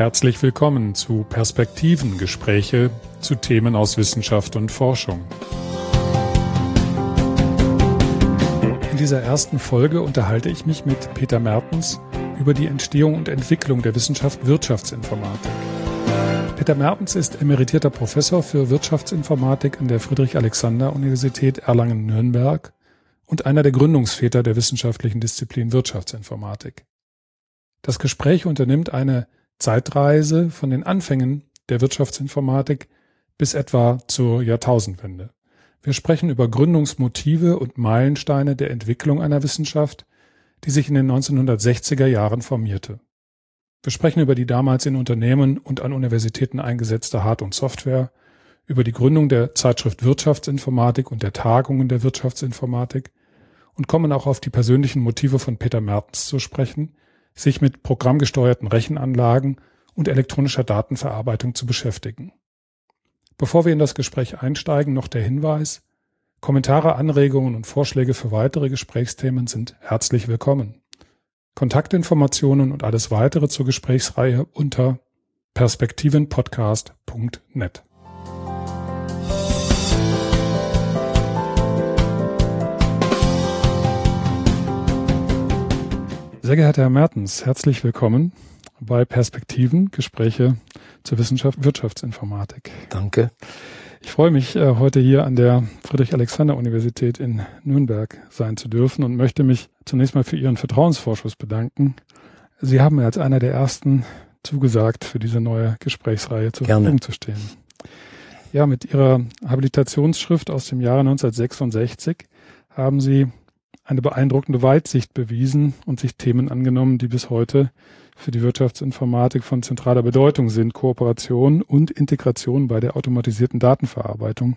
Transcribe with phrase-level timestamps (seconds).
[0.00, 5.22] Herzlich willkommen zu Perspektiven Gespräche zu Themen aus Wissenschaft und Forschung.
[8.90, 12.00] In dieser ersten Folge unterhalte ich mich mit Peter Mertens
[12.38, 15.52] über die Entstehung und Entwicklung der Wissenschaft Wirtschaftsinformatik.
[16.56, 22.72] Peter Mertens ist emeritierter Professor für Wirtschaftsinformatik an der Friedrich-Alexander-Universität Erlangen-Nürnberg
[23.26, 26.86] und einer der Gründungsväter der wissenschaftlichen Disziplin Wirtschaftsinformatik.
[27.82, 29.26] Das Gespräch unternimmt eine
[29.60, 32.88] Zeitreise von den Anfängen der Wirtschaftsinformatik
[33.38, 35.30] bis etwa zur Jahrtausendwende.
[35.82, 40.04] Wir sprechen über Gründungsmotive und Meilensteine der Entwicklung einer Wissenschaft,
[40.64, 43.00] die sich in den 1960er Jahren formierte.
[43.82, 48.12] Wir sprechen über die damals in Unternehmen und an Universitäten eingesetzte Hard- und Software,
[48.66, 53.10] über die Gründung der Zeitschrift Wirtschaftsinformatik und der Tagungen der Wirtschaftsinformatik
[53.74, 56.94] und kommen auch auf die persönlichen Motive von Peter Mertens zu sprechen,
[57.40, 59.56] sich mit programmgesteuerten Rechenanlagen
[59.94, 62.32] und elektronischer Datenverarbeitung zu beschäftigen.
[63.38, 65.82] Bevor wir in das Gespräch einsteigen, noch der Hinweis,
[66.40, 70.80] Kommentare, Anregungen und Vorschläge für weitere Gesprächsthemen sind herzlich willkommen.
[71.54, 75.00] Kontaktinformationen und alles weitere zur Gesprächsreihe unter
[75.54, 77.82] perspektivenpodcast.net.
[86.42, 88.32] Sehr geehrter Herr Mertens, herzlich willkommen
[88.80, 90.56] bei Perspektiven, Gespräche
[91.04, 92.70] zur Wissenschaft Wirtschaftsinformatik.
[92.88, 93.30] Danke.
[94.00, 99.16] Ich freue mich, äh, heute hier an der Friedrich-Alexander-Universität in Nürnberg sein zu dürfen und
[99.16, 101.94] möchte mich zunächst mal für Ihren Vertrauensvorschuss bedanken.
[102.62, 104.06] Sie haben mir als einer der ersten
[104.42, 106.84] zugesagt, für diese neue Gesprächsreihe zur Gerne.
[106.84, 107.40] Verfügung zu stehen.
[108.54, 112.16] Ja, mit Ihrer Habilitationsschrift aus dem Jahre 1966
[112.70, 113.26] haben Sie
[113.90, 117.72] eine beeindruckende Weitsicht bewiesen und sich Themen angenommen, die bis heute
[118.16, 120.74] für die Wirtschaftsinformatik von zentraler Bedeutung sind.
[120.74, 124.56] Kooperation und Integration bei der automatisierten Datenverarbeitung.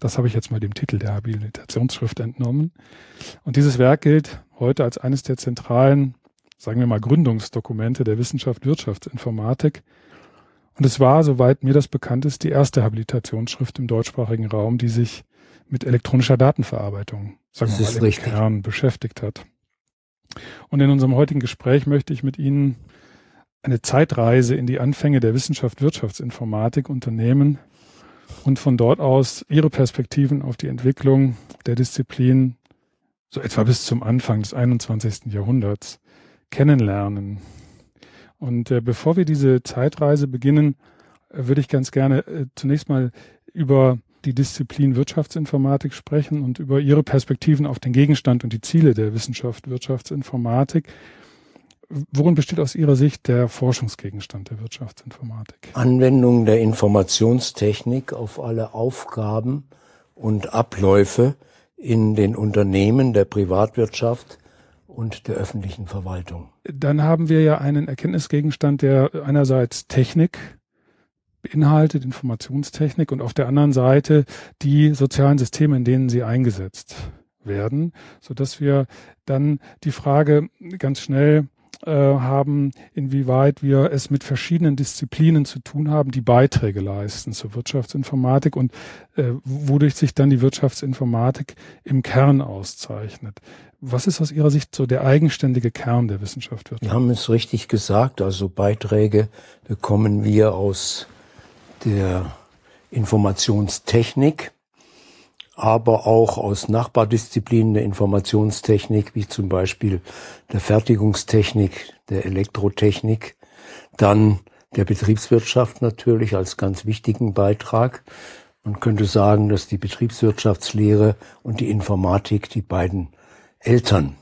[0.00, 2.72] Das habe ich jetzt mal dem Titel der Habilitationsschrift entnommen.
[3.44, 6.14] Und dieses Werk gilt heute als eines der zentralen,
[6.58, 9.82] sagen wir mal, Gründungsdokumente der Wissenschaft Wirtschaftsinformatik.
[10.76, 14.88] Und es war, soweit mir das bekannt ist, die erste Habilitationsschrift im deutschsprachigen Raum, die
[14.88, 15.24] sich
[15.68, 18.24] mit elektronischer Datenverarbeitung, sagen wir mal, im richtig.
[18.24, 19.44] Kern beschäftigt hat.
[20.68, 22.76] Und in unserem heutigen Gespräch möchte ich mit Ihnen
[23.62, 27.58] eine Zeitreise in die Anfänge der Wissenschaft Wirtschaftsinformatik unternehmen
[28.44, 31.36] und von dort aus Ihre Perspektiven auf die Entwicklung
[31.66, 32.56] der Disziplin
[33.30, 35.32] so etwa bis zum Anfang des 21.
[35.32, 36.00] Jahrhunderts
[36.50, 37.38] kennenlernen.
[38.38, 40.76] Und äh, bevor wir diese Zeitreise beginnen,
[41.30, 43.10] äh, würde ich ganz gerne äh, zunächst mal
[43.52, 48.94] über die Disziplin Wirtschaftsinformatik sprechen und über Ihre Perspektiven auf den Gegenstand und die Ziele
[48.94, 50.88] der Wissenschaft Wirtschaftsinformatik.
[52.12, 55.70] Worin besteht aus Ihrer Sicht der Forschungsgegenstand der Wirtschaftsinformatik?
[55.74, 59.64] Anwendung der Informationstechnik auf alle Aufgaben
[60.14, 61.36] und Abläufe
[61.76, 64.38] in den Unternehmen der Privatwirtschaft
[64.86, 66.48] und der öffentlichen Verwaltung.
[66.64, 70.38] Dann haben wir ja einen Erkenntnisgegenstand, der einerseits Technik
[71.44, 74.24] beinhaltet, Informationstechnik und auf der anderen Seite
[74.62, 76.96] die sozialen Systeme, in denen sie eingesetzt
[77.44, 78.86] werden, so dass wir
[79.26, 81.48] dann die Frage ganz schnell
[81.86, 87.54] äh, haben, inwieweit wir es mit verschiedenen Disziplinen zu tun haben, die Beiträge leisten zur
[87.54, 88.72] Wirtschaftsinformatik und
[89.16, 93.40] äh, wodurch sich dann die Wirtschaftsinformatik im Kern auszeichnet.
[93.80, 96.70] Was ist aus Ihrer Sicht so der eigenständige Kern der Wissenschaft?
[96.80, 99.28] Wir haben es richtig gesagt, also Beiträge
[99.68, 101.06] bekommen wir aus
[101.84, 102.32] der
[102.90, 104.52] Informationstechnik,
[105.56, 110.00] aber auch aus Nachbardisziplinen der Informationstechnik, wie zum Beispiel
[110.52, 113.36] der Fertigungstechnik, der Elektrotechnik,
[113.96, 114.40] dann
[114.74, 118.02] der Betriebswirtschaft natürlich als ganz wichtigen Beitrag.
[118.64, 123.08] Man könnte sagen, dass die Betriebswirtschaftslehre und die Informatik die beiden
[123.60, 124.16] Eltern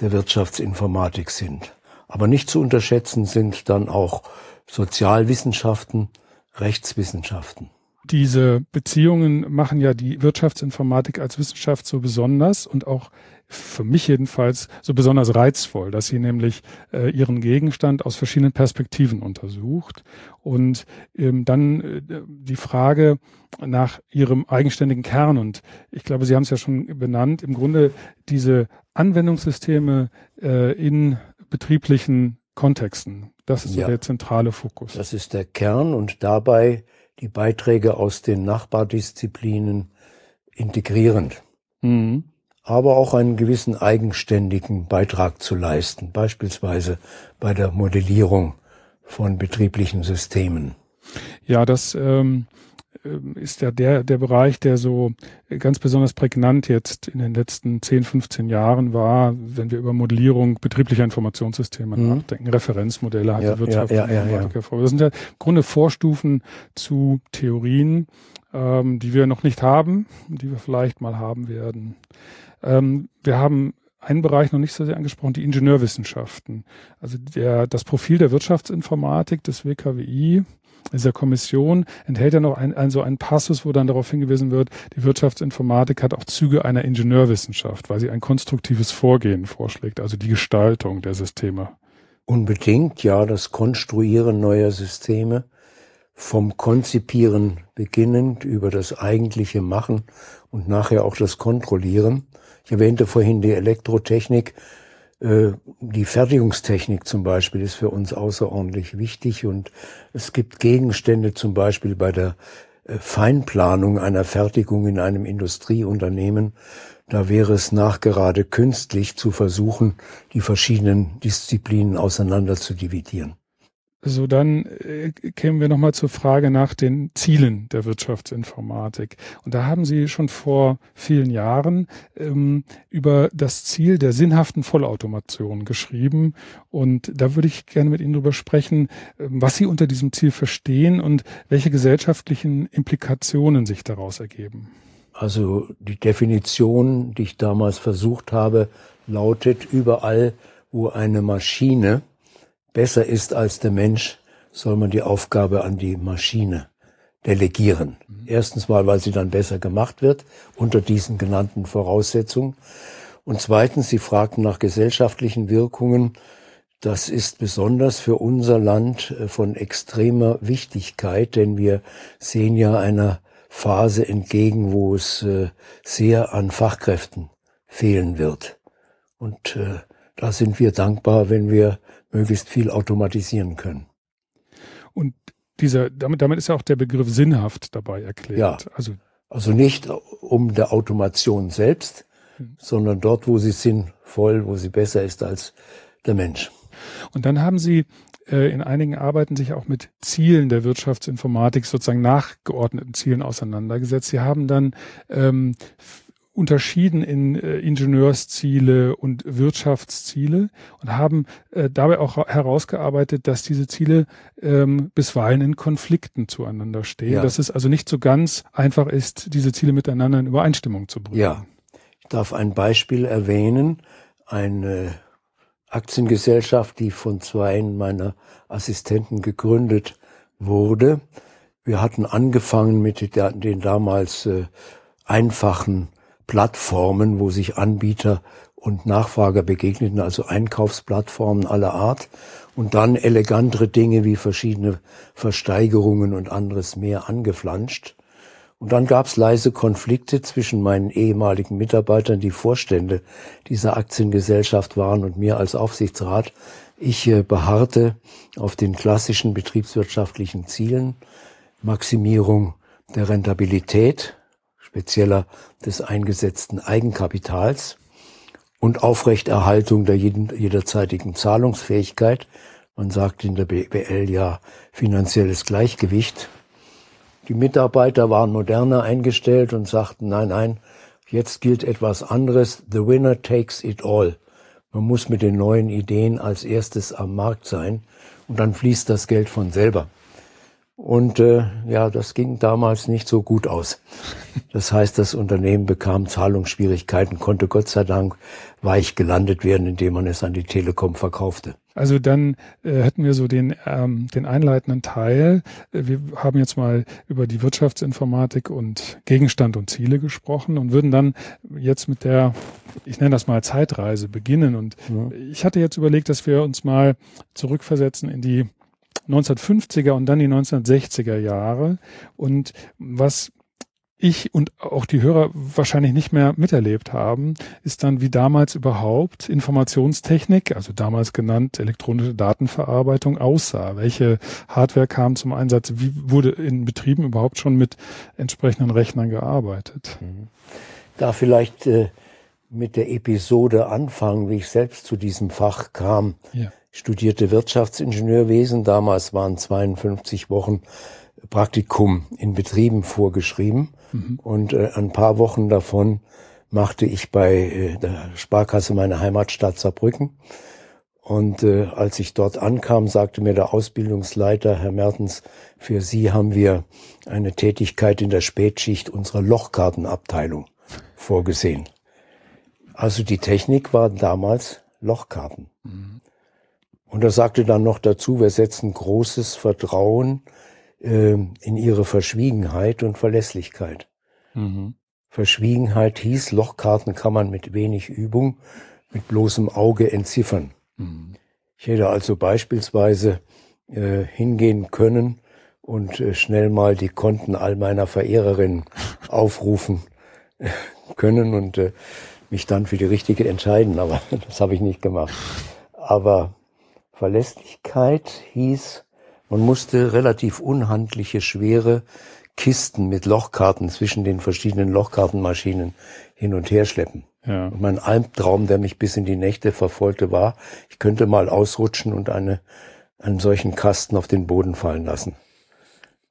[0.00, 1.74] der Wirtschaftsinformatik sind.
[2.08, 4.22] Aber nicht zu unterschätzen sind dann auch
[4.66, 6.10] Sozialwissenschaften,
[6.56, 7.70] Rechtswissenschaften.
[8.04, 13.10] Diese Beziehungen machen ja die Wirtschaftsinformatik als Wissenschaft so besonders und auch
[13.48, 16.62] für mich jedenfalls so besonders reizvoll, dass sie nämlich
[16.92, 20.02] äh, ihren Gegenstand aus verschiedenen Perspektiven untersucht
[20.40, 20.84] und
[21.16, 23.18] ähm, dann äh, die Frage
[23.64, 27.92] nach ihrem eigenständigen Kern und ich glaube, Sie haben es ja schon benannt, im Grunde
[28.28, 30.10] diese Anwendungssysteme
[30.40, 31.18] äh, in
[31.50, 33.30] betrieblichen Kontexten.
[33.46, 33.86] Das ist so Ja.
[33.86, 34.94] der zentrale Fokus.
[34.94, 36.84] Das ist der Kern und dabei
[37.20, 39.90] die Beiträge aus den Nachbardisziplinen
[40.52, 41.42] integrierend,
[41.82, 42.24] Mhm.
[42.62, 46.98] aber auch einen gewissen eigenständigen Beitrag zu leisten, beispielsweise
[47.40, 48.54] bei der Modellierung
[49.04, 50.74] von betrieblichen Systemen.
[51.46, 52.56] Ja, das ähm, äh,
[53.34, 55.12] ist ja der, der Bereich, der so
[55.58, 60.58] ganz besonders prägnant jetzt in den letzten 10, 15 Jahren war, wenn wir über Modellierung
[60.60, 62.08] betrieblicher Informationssysteme mhm.
[62.08, 62.48] nachdenken.
[62.48, 64.48] Referenzmodelle hat ja, die Wirtschaft ja, ja, ja, ja.
[64.48, 66.42] Das sind ja im Grunde Vorstufen
[66.74, 68.06] zu Theorien,
[68.52, 71.96] ähm, die wir noch nicht haben, die wir vielleicht mal haben werden.
[72.62, 76.64] Ähm, wir haben einen Bereich noch nicht so sehr angesprochen, die Ingenieurwissenschaften.
[77.00, 80.44] Also der, das Profil der Wirtschaftsinformatik des WKWI
[80.92, 86.02] dieser Kommission enthält ja noch ein, ein, Passus, wo dann darauf hingewiesen wird, die Wirtschaftsinformatik
[86.02, 91.14] hat auch Züge einer Ingenieurwissenschaft, weil sie ein konstruktives Vorgehen vorschlägt, also die Gestaltung der
[91.14, 91.70] Systeme.
[92.24, 95.44] Unbedingt, ja, das Konstruieren neuer Systeme,
[96.18, 100.04] vom Konzipieren beginnend über das eigentliche Machen
[100.50, 102.26] und nachher auch das Kontrollieren.
[102.64, 104.54] Ich erwähnte vorhin die Elektrotechnik.
[105.20, 109.72] Äh, die Fertigungstechnik zum Beispiel ist für uns außerordentlich wichtig und
[110.12, 112.36] es gibt Gegenstände zum Beispiel bei der
[112.84, 116.52] äh, Feinplanung einer Fertigung in einem Industrieunternehmen.
[117.08, 119.94] Da wäre es nachgerade künstlich zu versuchen,
[120.32, 123.36] die verschiedenen Disziplinen auseinander zu dividieren.
[124.08, 129.16] So, dann äh, kämen wir nochmal zur Frage nach den Zielen der Wirtschaftsinformatik.
[129.44, 135.64] Und da haben Sie schon vor vielen Jahren ähm, über das Ziel der sinnhaften Vollautomation
[135.64, 136.34] geschrieben.
[136.70, 138.88] Und da würde ich gerne mit Ihnen darüber sprechen,
[139.18, 144.68] ähm, was Sie unter diesem Ziel verstehen und welche gesellschaftlichen Implikationen sich daraus ergeben.
[145.14, 148.68] Also die Definition, die ich damals versucht habe,
[149.08, 150.32] lautet überall,
[150.70, 152.02] wo eine Maschine
[152.76, 154.18] besser ist als der Mensch,
[154.52, 156.68] soll man die Aufgabe an die Maschine
[157.24, 157.96] delegieren.
[158.06, 158.24] Mhm.
[158.26, 160.26] Erstens mal, weil sie dann besser gemacht wird
[160.56, 162.54] unter diesen genannten Voraussetzungen.
[163.24, 166.18] Und zweitens, Sie fragten nach gesellschaftlichen Wirkungen.
[166.80, 171.80] Das ist besonders für unser Land äh, von extremer Wichtigkeit, denn wir
[172.18, 175.48] sehen ja einer Phase entgegen, wo es äh,
[175.82, 177.30] sehr an Fachkräften
[177.66, 178.60] fehlen wird.
[179.16, 179.80] Und äh,
[180.14, 181.78] da sind wir dankbar, wenn wir
[182.10, 183.86] möglichst viel automatisieren können.
[184.94, 185.14] Und
[185.60, 188.64] dieser, damit, damit ist ja auch der Begriff sinnhaft dabei erklärt.
[188.64, 188.70] Ja.
[188.74, 188.94] Also,
[189.28, 192.06] also nicht um der Automation selbst,
[192.36, 192.56] hm.
[192.58, 195.54] sondern dort, wo sie sinnvoll, wo sie besser ist als
[196.04, 196.50] der Mensch.
[197.12, 197.86] Und dann haben Sie
[198.28, 204.08] äh, in einigen Arbeiten sich auch mit Zielen der Wirtschaftsinformatik, sozusagen nachgeordneten Zielen auseinandergesetzt.
[204.08, 204.74] Sie haben dann
[205.08, 205.56] ähm,
[206.36, 210.50] unterschieden in äh, Ingenieursziele und Wirtschaftsziele
[210.82, 214.06] und haben äh, dabei auch herausgearbeitet, dass diese Ziele
[214.40, 217.22] ähm, bisweilen in Konflikten zueinander stehen, ja.
[217.22, 221.18] dass es also nicht so ganz einfach ist, diese Ziele miteinander in Übereinstimmung zu bringen.
[221.18, 221.46] Ja,
[222.00, 223.82] ich darf ein Beispiel erwähnen.
[224.26, 224.94] Eine
[225.68, 228.14] Aktiengesellschaft, die von zwei meiner
[228.48, 229.98] Assistenten gegründet
[230.38, 231.00] wurde.
[231.64, 234.44] Wir hatten angefangen mit den damals äh,
[235.04, 235.88] einfachen
[236.26, 238.22] Plattformen, wo sich Anbieter
[238.54, 242.08] und Nachfrager begegneten, also Einkaufsplattformen aller Art
[242.56, 244.80] und dann elegantere Dinge wie verschiedene
[245.14, 247.94] Versteigerungen und anderes mehr angeflanscht.
[248.58, 253.02] Und dann gab es leise Konflikte zwischen meinen ehemaligen Mitarbeitern, die Vorstände
[253.48, 256.32] dieser Aktiengesellschaft waren und mir als Aufsichtsrat.
[256.78, 257.96] Ich äh, beharrte
[258.38, 260.94] auf den klassischen betriebswirtschaftlichen Zielen,
[261.62, 262.54] Maximierung
[262.94, 264.16] der Rentabilität,
[264.76, 265.24] spezieller
[265.64, 267.78] des eingesetzten Eigenkapitals
[268.60, 272.26] und Aufrechterhaltung der jederzeitigen Zahlungsfähigkeit.
[272.76, 274.38] Man sagt in der BWL ja
[274.72, 276.28] finanzielles Gleichgewicht.
[277.28, 280.60] Die Mitarbeiter waren moderner eingestellt und sagten, nein, nein,
[281.08, 282.62] jetzt gilt etwas anderes.
[282.70, 284.18] The winner takes it all.
[284.72, 287.82] Man muss mit den neuen Ideen als erstes am Markt sein
[288.28, 289.88] und dann fließt das Geld von selber.
[290.76, 293.80] Und äh, ja, das ging damals nicht so gut aus.
[294.52, 298.16] Das heißt, das Unternehmen bekam Zahlungsschwierigkeiten, konnte Gott sei Dank
[298.60, 301.54] weich gelandet werden, indem man es an die Telekom verkaufte.
[301.74, 305.42] Also dann äh, hätten wir so den, ähm, den einleitenden Teil.
[305.72, 310.90] Äh, wir haben jetzt mal über die Wirtschaftsinformatik und Gegenstand und Ziele gesprochen und würden
[310.90, 311.14] dann
[311.58, 312.34] jetzt mit der,
[312.84, 314.54] ich nenne das mal Zeitreise beginnen.
[314.56, 315.10] Und ja.
[315.30, 316.96] ich hatte jetzt überlegt, dass wir uns mal
[317.34, 318.46] zurückversetzen in die
[319.08, 321.78] 1950er und dann die 1960er Jahre.
[322.16, 323.32] Und was
[323.98, 329.28] ich und auch die Hörer wahrscheinlich nicht mehr miterlebt haben, ist dann, wie damals überhaupt
[329.28, 333.76] Informationstechnik, also damals genannt elektronische Datenverarbeitung, aussah.
[333.76, 335.72] Welche Hardware kam zum Einsatz?
[335.76, 337.76] Wie wurde in Betrieben überhaupt schon mit
[338.18, 339.96] entsprechenden Rechnern gearbeitet?
[340.00, 340.28] Mhm.
[340.98, 341.88] Da vielleicht äh,
[342.50, 346.14] mit der Episode anfangen, wie ich selbst zu diesem Fach kam.
[346.32, 346.52] Ja.
[346.76, 348.62] Studierte Wirtschaftsingenieurwesen.
[348.62, 350.60] Damals waren 52 Wochen
[351.30, 353.70] Praktikum in Betrieben vorgeschrieben.
[353.92, 354.20] Mhm.
[354.22, 356.00] Und äh, ein paar Wochen davon
[356.50, 360.18] machte ich bei äh, der Sparkasse meiner Heimatstadt Saarbrücken.
[361.00, 365.22] Und äh, als ich dort ankam, sagte mir der Ausbildungsleiter, Herr Mertens,
[365.56, 366.64] für Sie haben wir
[367.06, 370.44] eine Tätigkeit in der Spätschicht unserer Lochkartenabteilung
[370.94, 371.70] vorgesehen.
[372.74, 375.48] Also die Technik war damals Lochkarten.
[375.64, 375.95] Mhm.
[376.86, 380.22] Und er sagte dann noch dazu, wir setzen großes Vertrauen
[380.80, 383.88] äh, in ihre Verschwiegenheit und Verlässlichkeit.
[384.34, 384.74] Mhm.
[385.08, 388.36] Verschwiegenheit hieß, Lochkarten kann man mit wenig Übung,
[388.92, 390.52] mit bloßem Auge entziffern.
[390.76, 391.14] Mhm.
[391.56, 393.20] Ich hätte also beispielsweise
[393.68, 395.20] äh, hingehen können
[395.62, 398.64] und äh, schnell mal die Konten all meiner Verehrerinnen
[399.08, 399.82] aufrufen
[400.38, 400.50] äh,
[400.96, 401.72] können und äh,
[402.30, 405.14] mich dann für die richtige entscheiden, aber das habe ich nicht gemacht.
[405.72, 406.34] Aber
[406.96, 408.84] Verlässlichkeit hieß,
[409.28, 411.82] man musste relativ unhandliche, schwere
[412.36, 415.74] Kisten mit Lochkarten zwischen den verschiedenen Lochkartenmaschinen
[416.14, 417.04] hin und her schleppen.
[417.26, 417.48] Ja.
[417.48, 420.36] Und mein Albtraum, der mich bis in die Nächte verfolgte, war,
[420.70, 422.40] ich könnte mal ausrutschen und eine,
[422.98, 425.16] einen solchen Kasten auf den Boden fallen lassen.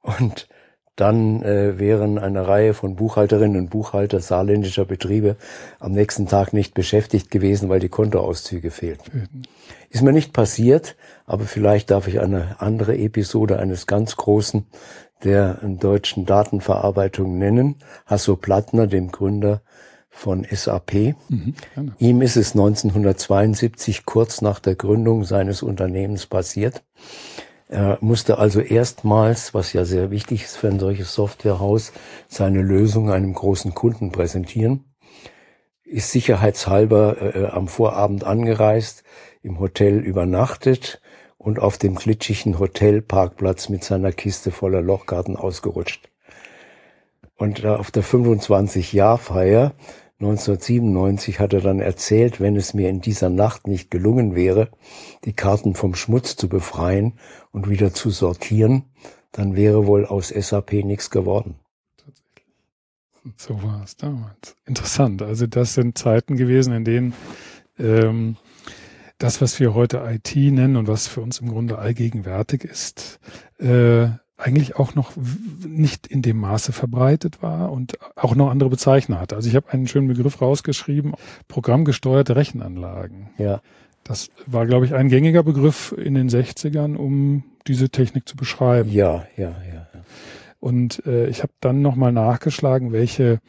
[0.02, 0.48] Und
[0.96, 5.36] dann äh, wären eine Reihe von Buchhalterinnen und Buchhalter saarländischer Betriebe
[5.78, 9.28] am nächsten Tag nicht beschäftigt gewesen, weil die Kontoauszüge fehlten.
[9.32, 9.42] Mhm.
[9.90, 14.66] Ist mir nicht passiert, aber vielleicht darf ich eine andere Episode eines ganz großen
[15.24, 17.76] der deutschen Datenverarbeitung nennen,
[18.06, 19.62] Hasso Plattner, dem Gründer
[20.10, 21.14] von SAP.
[21.28, 21.54] Mhm,
[21.98, 26.82] Ihm ist es 1972 kurz nach der Gründung seines Unternehmens passiert.
[27.68, 31.92] Er musste also erstmals, was ja sehr wichtig ist für ein solches Softwarehaus,
[32.28, 34.84] seine Lösung einem großen Kunden präsentieren.
[35.84, 39.02] Ist sicherheitshalber äh, äh, am Vorabend angereist,
[39.42, 41.00] im Hotel übernachtet
[41.38, 46.08] und auf dem glitschigen Hotelparkplatz mit seiner Kiste voller Lochkarten ausgerutscht.
[47.36, 49.74] Und äh, auf der 25-Jahr-Feier
[50.18, 54.70] 1997 hat er dann erzählt, wenn es mir in dieser Nacht nicht gelungen wäre,
[55.24, 57.18] die Karten vom Schmutz zu befreien
[57.52, 58.84] und wieder zu sortieren,
[59.32, 61.56] dann wäre wohl aus SAP nichts geworden.
[63.36, 64.56] So war es damals.
[64.64, 65.20] Interessant.
[65.20, 67.14] Also das sind Zeiten gewesen, in denen
[67.78, 68.36] ähm,
[69.18, 73.18] das, was wir heute IT nennen und was für uns im Grunde allgegenwärtig ist,
[73.58, 75.12] äh, eigentlich auch noch
[75.66, 79.36] nicht in dem Maße verbreitet war und auch noch andere Bezeichner hatte.
[79.36, 81.14] Also ich habe einen schönen Begriff rausgeschrieben,
[81.48, 83.30] programmgesteuerte Rechenanlagen.
[83.38, 83.62] Ja.
[84.04, 88.90] Das war, glaube ich, ein gängiger Begriff in den 60ern, um diese Technik zu beschreiben.
[88.90, 89.88] Ja, ja, ja.
[90.58, 93.40] Und äh, ich habe dann nochmal nachgeschlagen, welche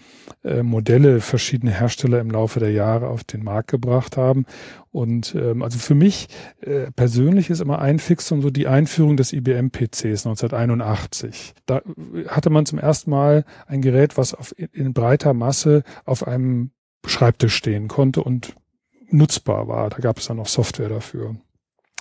[0.43, 4.45] äh, Modelle verschiedene Hersteller im Laufe der Jahre auf den Markt gebracht haben.
[4.91, 6.27] Und ähm, also für mich
[6.61, 11.53] äh, persönlich ist immer ein Fixum so die Einführung des IBM-PCs 1981.
[11.65, 11.81] Da
[12.27, 16.71] hatte man zum ersten Mal ein Gerät, was auf, in breiter Masse auf einem
[17.05, 18.53] Schreibtisch stehen konnte und
[19.09, 19.89] nutzbar war.
[19.89, 21.37] Da gab es dann noch Software dafür.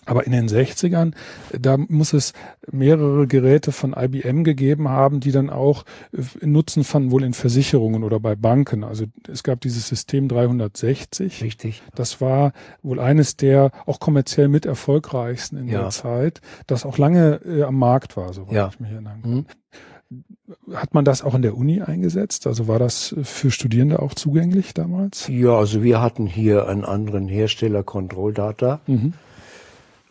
[0.06, 1.12] Aber in den 60ern,
[1.58, 2.32] da muss es
[2.70, 8.04] mehrere Geräte von IBM gegeben haben, die dann auch äh, Nutzen fanden, wohl in Versicherungen
[8.04, 8.84] oder bei Banken.
[8.84, 11.42] Also es gab dieses System 360.
[11.42, 11.82] Richtig.
[11.94, 15.82] Das war wohl eines der auch kommerziell mit erfolgreichsten in ja.
[15.82, 18.68] der Zeit, das auch lange äh, am Markt war, soweit ja.
[18.68, 19.30] ich mich erinnern kann.
[19.30, 19.46] Mhm.
[20.72, 22.46] Hat man das auch in der Uni eingesetzt?
[22.46, 25.26] Also war das für Studierende auch zugänglich damals?
[25.26, 28.80] Ja, also wir hatten hier einen anderen Hersteller, Control Data.
[28.86, 29.14] Mhm.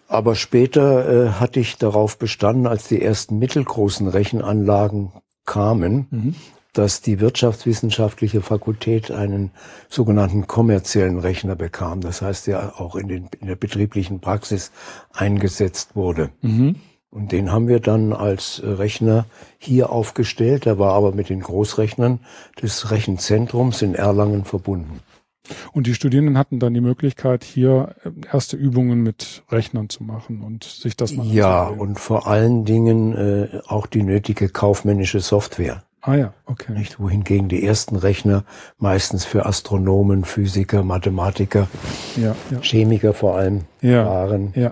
[0.08, 5.12] Aber später äh, hatte ich darauf bestanden, als die ersten mittelgroßen Rechenanlagen
[5.46, 6.36] kamen, mhm.
[6.74, 9.52] dass die wirtschaftswissenschaftliche Fakultät einen
[9.90, 12.02] sogenannten kommerziellen Rechner bekam.
[12.02, 14.72] Das heißt, der auch in, den, in der betrieblichen Praxis
[15.12, 16.30] eingesetzt wurde.
[16.42, 16.76] Mhm.
[17.10, 19.26] Und den haben wir dann als Rechner
[19.58, 20.66] hier aufgestellt.
[20.66, 22.20] Der war aber mit den Großrechnern
[22.62, 25.00] des Rechenzentrums in Erlangen verbunden.
[25.74, 30.42] Und die Studierenden hatten dann die Möglichkeit, hier äh, erste Übungen mit Rechnern zu machen
[30.42, 35.84] und sich das mal Ja, und vor allen Dingen äh, auch die nötige kaufmännische Software.
[36.02, 36.72] Ah ja, okay.
[36.72, 38.44] Nicht, wohingegen die ersten Rechner
[38.78, 41.68] meistens für Astronomen, Physiker, Mathematiker,
[42.16, 42.60] ja, ja.
[42.62, 44.54] Chemiker vor allem ja, waren.
[44.56, 44.72] Ja.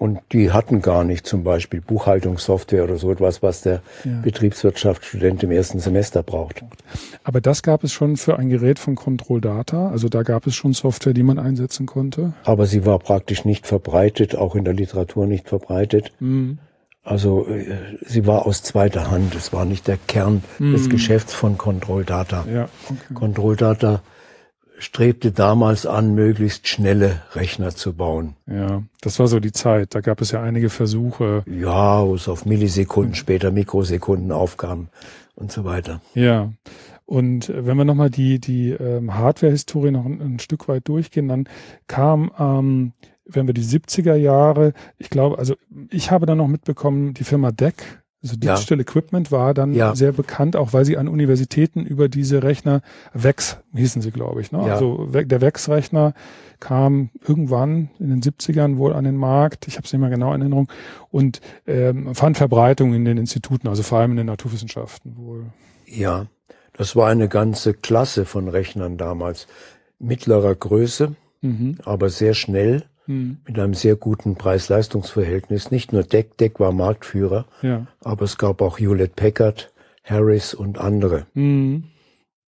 [0.00, 4.12] Und die hatten gar nicht zum Beispiel Buchhaltungssoftware oder so etwas, was der ja.
[4.22, 6.64] Betriebswirtschaftsstudent im ersten Semester braucht.
[7.22, 9.90] Aber das gab es schon für ein Gerät von Control Data.
[9.90, 12.32] Also da gab es schon Software, die man einsetzen konnte.
[12.44, 16.12] Aber sie war praktisch nicht verbreitet, auch in der Literatur nicht verbreitet.
[16.18, 16.56] Mhm.
[17.04, 17.66] Also äh,
[18.00, 19.34] sie war aus zweiter Hand.
[19.34, 20.72] Es war nicht der Kern mhm.
[20.72, 22.46] des Geschäfts von Control Data.
[22.50, 23.12] Ja, okay.
[23.12, 24.00] Control Data
[24.80, 28.34] strebte damals an, möglichst schnelle Rechner zu bauen.
[28.46, 29.94] Ja, das war so die Zeit.
[29.94, 31.44] Da gab es ja einige Versuche.
[31.46, 34.88] Ja, wo es auf Millisekunden, später Mikrosekunden aufkam
[35.34, 36.00] und so weiter.
[36.14, 36.52] Ja.
[37.04, 41.48] Und wenn wir nochmal die, die ähm, Hardware-Historie noch ein, ein, Stück weit durchgehen, dann
[41.88, 42.92] kam, ähm,
[43.24, 45.56] wenn wir die 70er Jahre, ich glaube, also
[45.90, 48.82] ich habe dann noch mitbekommen, die Firma DEC also Digital ja.
[48.82, 49.94] Equipment war dann ja.
[49.94, 52.82] sehr bekannt, auch weil sie an Universitäten über diese Rechner,
[53.14, 54.52] VEX hießen sie, glaube ich.
[54.52, 54.58] Ne?
[54.66, 54.74] Ja.
[54.74, 56.12] Also der VEX-Rechner
[56.60, 60.34] kam irgendwann in den 70ern wohl an den Markt, ich habe es nicht mehr genau
[60.34, 60.70] in Erinnerung,
[61.10, 65.46] und ähm, fand Verbreitung in den Instituten, also vor allem in den Naturwissenschaften wohl.
[65.86, 66.26] Ja,
[66.74, 69.46] das war eine ganze Klasse von Rechnern damals.
[69.98, 71.78] Mittlerer Größe, mhm.
[71.84, 73.38] aber sehr schnell hm.
[73.44, 75.72] mit einem sehr guten Preis-Leistungs-Verhältnis.
[75.72, 77.88] Nicht nur Deck, Deck war Marktführer, ja.
[78.00, 79.72] aber es gab auch Hewlett Packard,
[80.04, 81.26] Harris und andere.
[81.34, 81.84] Mhm.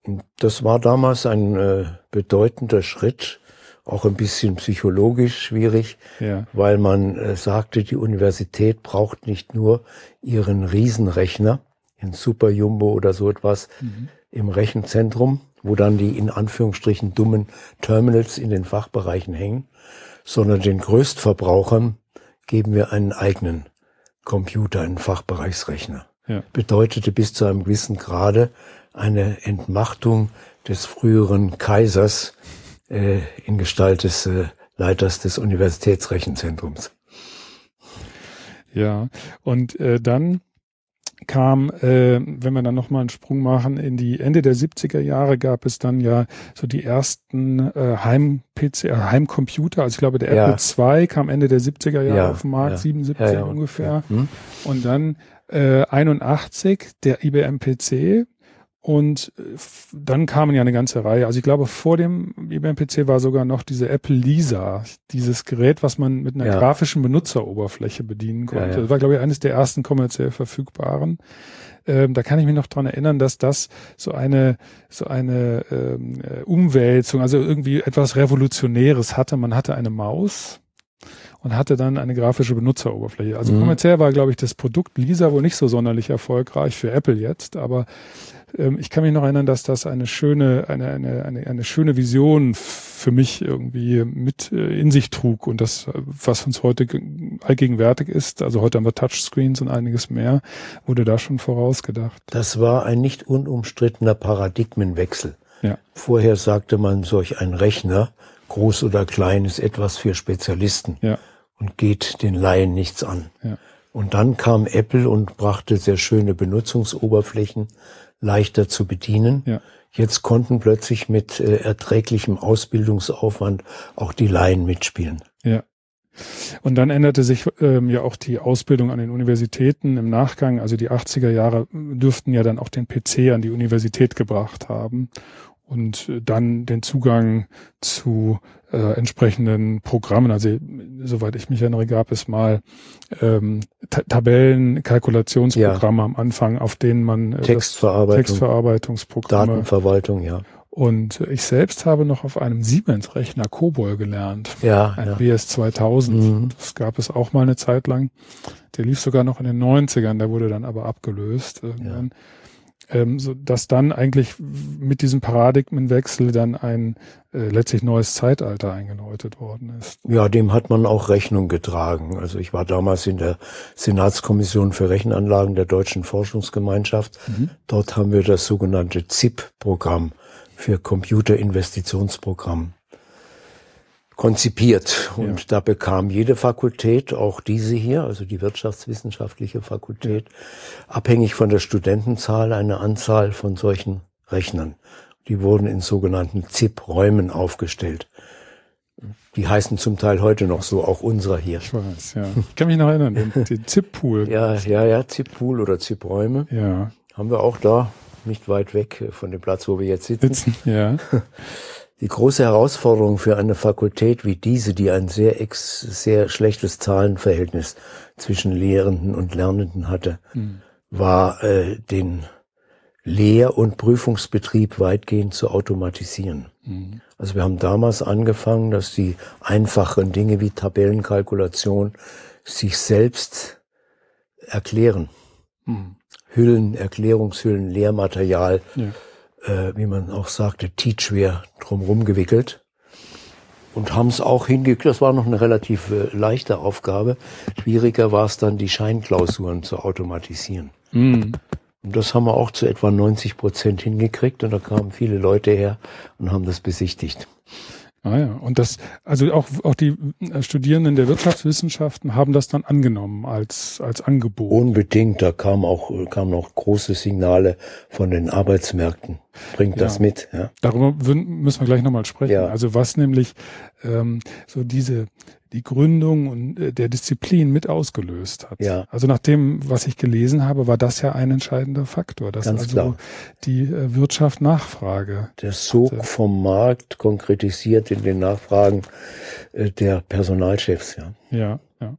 [0.04, 3.40] Und das war damals ein äh, bedeutender Schritt,
[3.85, 6.47] auch ein bisschen psychologisch schwierig, ja.
[6.52, 9.83] weil man äh, sagte, die Universität braucht nicht nur
[10.21, 11.59] ihren Riesenrechner,
[11.97, 14.09] in Super Jumbo oder so etwas mhm.
[14.31, 17.47] im Rechenzentrum, wo dann die in Anführungsstrichen dummen
[17.81, 19.69] Terminals in den Fachbereichen hängen,
[20.24, 21.96] sondern den Größtverbrauchern
[22.46, 23.66] geben wir einen eigenen
[24.24, 26.06] Computer, einen Fachbereichsrechner.
[26.26, 26.42] Ja.
[26.52, 28.50] Bedeutete bis zu einem gewissen Grade
[28.92, 30.30] eine Entmachtung
[30.68, 32.34] des früheren Kaisers
[32.88, 36.92] äh, in Gestalt des äh, Leiters des Universitätsrechenzentrums.
[38.72, 39.08] Ja,
[39.42, 40.40] und äh, dann
[41.26, 45.38] kam, äh, wenn wir dann nochmal einen Sprung machen, in die Ende der 70er Jahre
[45.38, 49.82] gab es dann ja so die ersten äh, Heim-PC, äh, Heimcomputer.
[49.82, 50.50] Also ich glaube, der ja.
[50.50, 52.78] Apple II kam Ende der 70er Jahre ja, auf den Markt, ja.
[52.78, 54.02] 77 ungefähr.
[54.08, 54.28] Hm.
[54.64, 55.16] Und dann
[55.48, 58.26] äh, 81 der IBM PC
[58.82, 59.42] und äh,
[59.92, 61.26] dann kamen ja eine ganze Reihe.
[61.26, 65.98] Also ich glaube, vor dem IBM-PC war sogar noch diese Apple Lisa, dieses Gerät, was
[65.98, 66.58] man mit einer ja.
[66.58, 68.64] grafischen Benutzeroberfläche bedienen konnte.
[68.64, 68.80] Ja, ja.
[68.80, 71.18] Das war, glaube ich, eines der ersten kommerziell verfügbaren.
[71.87, 74.57] Ähm, da kann ich mich noch dran erinnern, dass das so eine
[74.88, 79.37] so eine ähm, äh, Umwälzung, also irgendwie etwas Revolutionäres hatte.
[79.37, 80.61] Man hatte eine Maus,
[81.42, 83.37] und hatte dann eine grafische Benutzeroberfläche.
[83.37, 83.61] Also mhm.
[83.61, 87.57] kommerziell war, glaube ich, das Produkt Lisa wohl nicht so sonderlich erfolgreich für Apple jetzt,
[87.57, 87.87] aber
[88.58, 91.96] ähm, ich kann mich noch erinnern, dass das eine schöne, eine, eine, eine, eine schöne
[91.96, 96.86] Vision für mich irgendwie mit äh, in sich trug und das, was uns heute
[97.42, 100.40] allgegenwärtig ist, also heute haben wir Touchscreens und einiges mehr,
[100.86, 102.22] wurde da schon vorausgedacht.
[102.26, 105.36] Das war ein nicht unumstrittener Paradigmenwechsel.
[105.62, 105.78] Ja.
[105.94, 108.12] Vorher sagte man, solch ein Rechner,
[108.48, 111.18] groß oder klein, ist etwas für Spezialisten ja.
[111.58, 113.30] und geht den Laien nichts an.
[113.42, 113.58] Ja.
[113.92, 117.68] Und dann kam Apple und brachte sehr schöne Benutzungsoberflächen,
[118.22, 119.42] leichter zu bedienen.
[119.44, 119.61] Ja.
[119.90, 123.62] Jetzt konnten plötzlich mit äh, erträglichem Ausbildungsaufwand
[123.94, 125.20] auch die Laien mitspielen.
[125.44, 125.64] Ja.
[126.62, 130.61] Und dann änderte sich ähm, ja auch die Ausbildung an den Universitäten im Nachgang.
[130.61, 135.11] Also die 80er Jahre dürften ja dann auch den PC an die Universität gebracht haben
[135.72, 137.46] und äh, dann den Zugang
[137.80, 138.38] zu
[138.72, 140.30] äh, entsprechenden Programmen.
[140.30, 140.58] Also
[141.02, 142.61] soweit ich mich erinnere, gab es mal
[143.20, 146.04] ähm, Tabellen, Kalkulationsprogramme ja.
[146.04, 150.42] am Anfang, auf denen man äh, Textverarbeitung, Textverarbeitungsprogramme, Datenverwaltung, ja.
[150.70, 154.56] Und ich selbst habe noch auf einem Siemens-Rechner COBOL gelernt.
[154.62, 154.94] Ja.
[154.96, 155.14] Ein ja.
[155.16, 156.16] BS 2000.
[156.18, 156.48] Mhm.
[156.56, 158.11] Das gab es auch mal eine Zeit lang.
[158.78, 162.11] Der lief sogar noch in den 90ern, der wurde dann aber abgelöst irgendwann.
[162.11, 162.16] Ja
[162.92, 166.96] ähm, so dass dann eigentlich mit diesem Paradigmenwechsel dann ein
[167.33, 169.98] äh, letztlich neues Zeitalter eingeläutet worden ist.
[170.07, 172.18] Ja, dem hat man auch Rechnung getragen.
[172.18, 173.38] Also ich war damals in der
[173.74, 177.18] Senatskommission für Rechenanlagen der Deutschen Forschungsgemeinschaft.
[177.28, 177.50] Mhm.
[177.66, 180.12] Dort haben wir das sogenannte ZIP-Programm
[180.57, 182.74] für Computerinvestitionsprogramm
[184.16, 185.12] konzipiert.
[185.16, 185.46] Und ja.
[185.48, 190.29] da bekam jede Fakultät, auch diese hier, also die wirtschaftswissenschaftliche Fakultät,
[190.88, 194.75] abhängig von der Studentenzahl eine Anzahl von solchen Rechnern.
[195.29, 198.09] Die wurden in sogenannten ZIP-Räumen aufgestellt.
[199.35, 201.59] Die heißen zum Teil heute noch so, auch unserer hier.
[201.59, 202.25] Ich weiß, ja.
[202.37, 204.29] Ich kann mich noch erinnern, den, den ZIP-Pool.
[204.31, 206.46] ja, ja, ja, ZIP-Pool oder ZIP-Räume.
[206.51, 206.90] Ja.
[207.14, 207.92] Haben wir auch da,
[208.25, 210.35] nicht weit weg von dem Platz, wo wir jetzt sitzen.
[210.35, 210.96] sitzen ja.
[212.00, 217.76] Die große Herausforderung für eine Fakultät wie diese, die ein sehr, ex, sehr schlechtes Zahlenverhältnis
[218.16, 220.62] zwischen Lehrenden und Lernenden hatte, mhm.
[220.90, 222.24] war äh, den
[223.05, 226.46] Lehr- und Prüfungsbetrieb weitgehend zu automatisieren.
[226.64, 227.00] Mhm.
[227.18, 231.92] Also wir haben damals angefangen, dass die einfachen Dinge wie Tabellenkalkulation
[232.44, 233.61] sich selbst
[234.44, 235.09] erklären.
[235.66, 235.96] Mhm.
[236.35, 238.61] Hüllen, Erklärungshüllen, Lehrmaterial.
[238.74, 238.87] Ja
[239.44, 242.64] äh, wie man auch sagte, Teachware drumherum gewickelt
[243.74, 244.87] und haben es auch hingekriegt.
[244.87, 247.16] Das war noch eine relativ äh, leichte Aufgabe.
[247.61, 250.70] Schwieriger war es dann, die Scheinklausuren zu automatisieren.
[250.92, 251.33] Mhm.
[251.83, 255.50] Und das haben wir auch zu etwa 90 Prozent hingekriegt und da kamen viele Leute
[255.50, 255.78] her
[256.18, 257.26] und haben das besichtigt.
[258.05, 262.64] Ah ja, und das, also auch, auch die äh, Studierenden der Wirtschaftswissenschaften haben das dann
[262.64, 264.50] angenommen als, als Angebot.
[264.50, 267.57] Unbedingt, da kam auch, kamen auch große Signale
[267.90, 269.20] von den Arbeitsmärkten.
[269.57, 270.51] Bringt ja, das mit, ja.
[270.61, 272.33] Darüber müssen wir gleich nochmal sprechen.
[272.33, 272.47] Ja.
[272.47, 273.35] Also was nämlich
[273.83, 275.07] ähm, so diese,
[275.53, 278.61] die Gründung und äh, der Disziplin mit ausgelöst hat.
[278.61, 278.85] Ja.
[278.90, 282.62] Also nach dem, was ich gelesen habe, war das ja ein entscheidender Faktor, dass Ganz
[282.62, 282.97] also klar.
[283.45, 285.31] die äh, Wirtschaft Nachfrage.
[285.40, 286.03] Der Sog hatte.
[286.03, 288.83] vom Markt konkretisiert in den Nachfragen
[289.53, 291.14] äh, der Personalchefs, ja.
[291.31, 291.97] Ja, ja.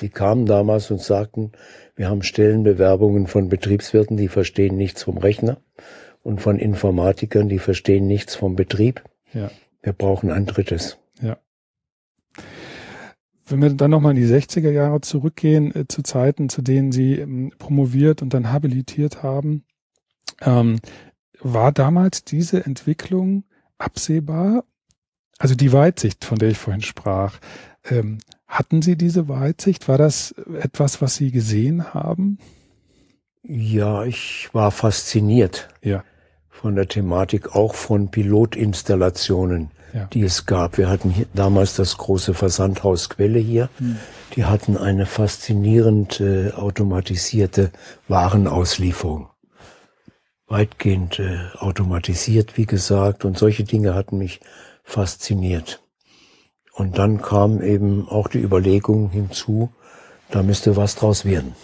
[0.00, 1.52] Die kamen damals und sagten,
[1.96, 5.58] wir haben Stellenbewerbungen von Betriebswirten, die verstehen nichts vom Rechner
[6.26, 9.04] und von Informatikern, die verstehen nichts vom Betrieb.
[9.32, 9.48] Ja.
[9.80, 10.98] Wir brauchen ein drittes.
[11.22, 11.38] Ja.
[13.46, 17.14] Wenn wir dann nochmal in die 60er Jahre zurückgehen, äh, zu Zeiten, zu denen Sie
[17.14, 19.62] ähm, promoviert und dann habilitiert haben,
[20.40, 20.80] ähm,
[21.40, 23.44] war damals diese Entwicklung
[23.78, 24.64] absehbar?
[25.38, 27.38] Also die Weitsicht, von der ich vorhin sprach,
[27.88, 29.86] ähm, hatten Sie diese Weitsicht?
[29.86, 32.38] War das etwas, was Sie gesehen haben?
[33.44, 36.02] Ja, ich war fasziniert ja.
[36.60, 40.04] Von der Thematik, auch von Pilotinstallationen ja.
[40.12, 40.78] die es gab.
[40.78, 43.68] Wir hatten hier damals das große Versandhaus Quelle hier.
[43.78, 43.96] Hm.
[44.34, 47.70] Die hatten eine faszinierend äh, automatisierte
[48.08, 49.30] Warenauslieferung.
[50.46, 54.40] Weitgehend äh, automatisiert, wie gesagt, und solche Dinge hatten mich
[54.84, 55.82] fasziniert.
[56.72, 59.70] Und dann kam eben auch die Überlegung hinzu,
[60.30, 61.54] da müsste was draus werden.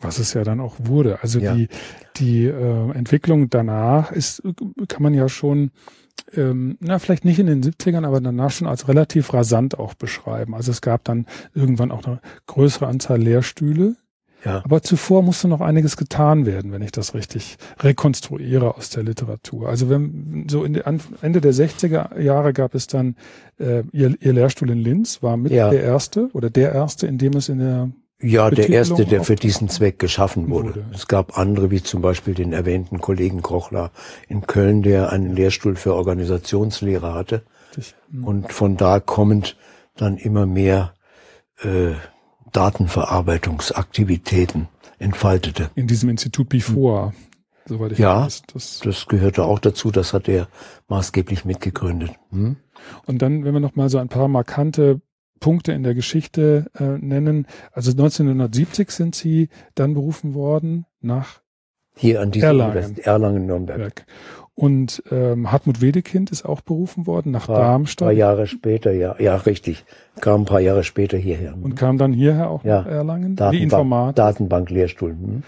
[0.00, 1.22] Was es ja dann auch wurde.
[1.22, 1.54] Also ja.
[1.54, 1.68] die,
[2.16, 4.42] die äh, Entwicklung danach ist,
[4.88, 5.70] kann man ja schon
[6.36, 10.54] ähm, na, vielleicht nicht in den 70ern, aber danach schon als relativ rasant auch beschreiben.
[10.54, 13.96] Also es gab dann irgendwann auch eine größere Anzahl Lehrstühle.
[14.44, 14.62] Ja.
[14.64, 19.68] Aber zuvor musste noch einiges getan werden, wenn ich das richtig rekonstruiere aus der Literatur.
[19.68, 23.16] Also wenn so in Ende der 60er Jahre gab es dann
[23.58, 25.68] äh, ihr, ihr Lehrstuhl in Linz, war mit ja.
[25.68, 27.90] der erste oder der erste, in dem es in der
[28.22, 30.70] ja, der erste, der für diesen Zweck geschaffen wurde.
[30.70, 30.84] wurde.
[30.92, 33.90] Es gab andere, wie zum Beispiel den erwähnten Kollegen Krochler
[34.28, 37.42] in Köln, der einen Lehrstuhl für Organisationslehre hatte.
[38.10, 38.24] Hm.
[38.24, 39.56] Und von da kommend
[39.96, 40.94] dann immer mehr
[41.62, 41.92] äh,
[42.52, 45.70] Datenverarbeitungsaktivitäten entfaltete.
[45.74, 47.12] In diesem Institut Before,
[47.66, 48.42] soweit ich ja, weiß.
[48.52, 50.48] Das, das gehörte auch dazu, das hat er
[50.88, 52.12] maßgeblich mitgegründet.
[52.30, 52.56] Hm?
[53.06, 55.00] Und dann, wenn wir noch mal so ein paar markante
[55.40, 57.46] Punkte in der Geschichte äh, nennen.
[57.72, 61.40] Also 1970 sind sie dann berufen worden nach
[61.96, 64.06] hier an diesem Erlangen, Erlangen Nürnberg.
[64.54, 68.06] Und ähm, Hartmut Wedekind ist auch berufen worden nach paar, Darmstadt.
[68.06, 69.84] Ein paar Jahre später, ja, ja, richtig.
[70.20, 71.54] Kam ein paar Jahre später hierher.
[71.60, 72.82] Und kam dann hierher auch ja.
[72.82, 73.36] nach Erlangen.
[73.36, 74.16] Datenbank, die Informatik.
[74.16, 75.10] Datenbanklehrstuhl.
[75.12, 75.42] Hm.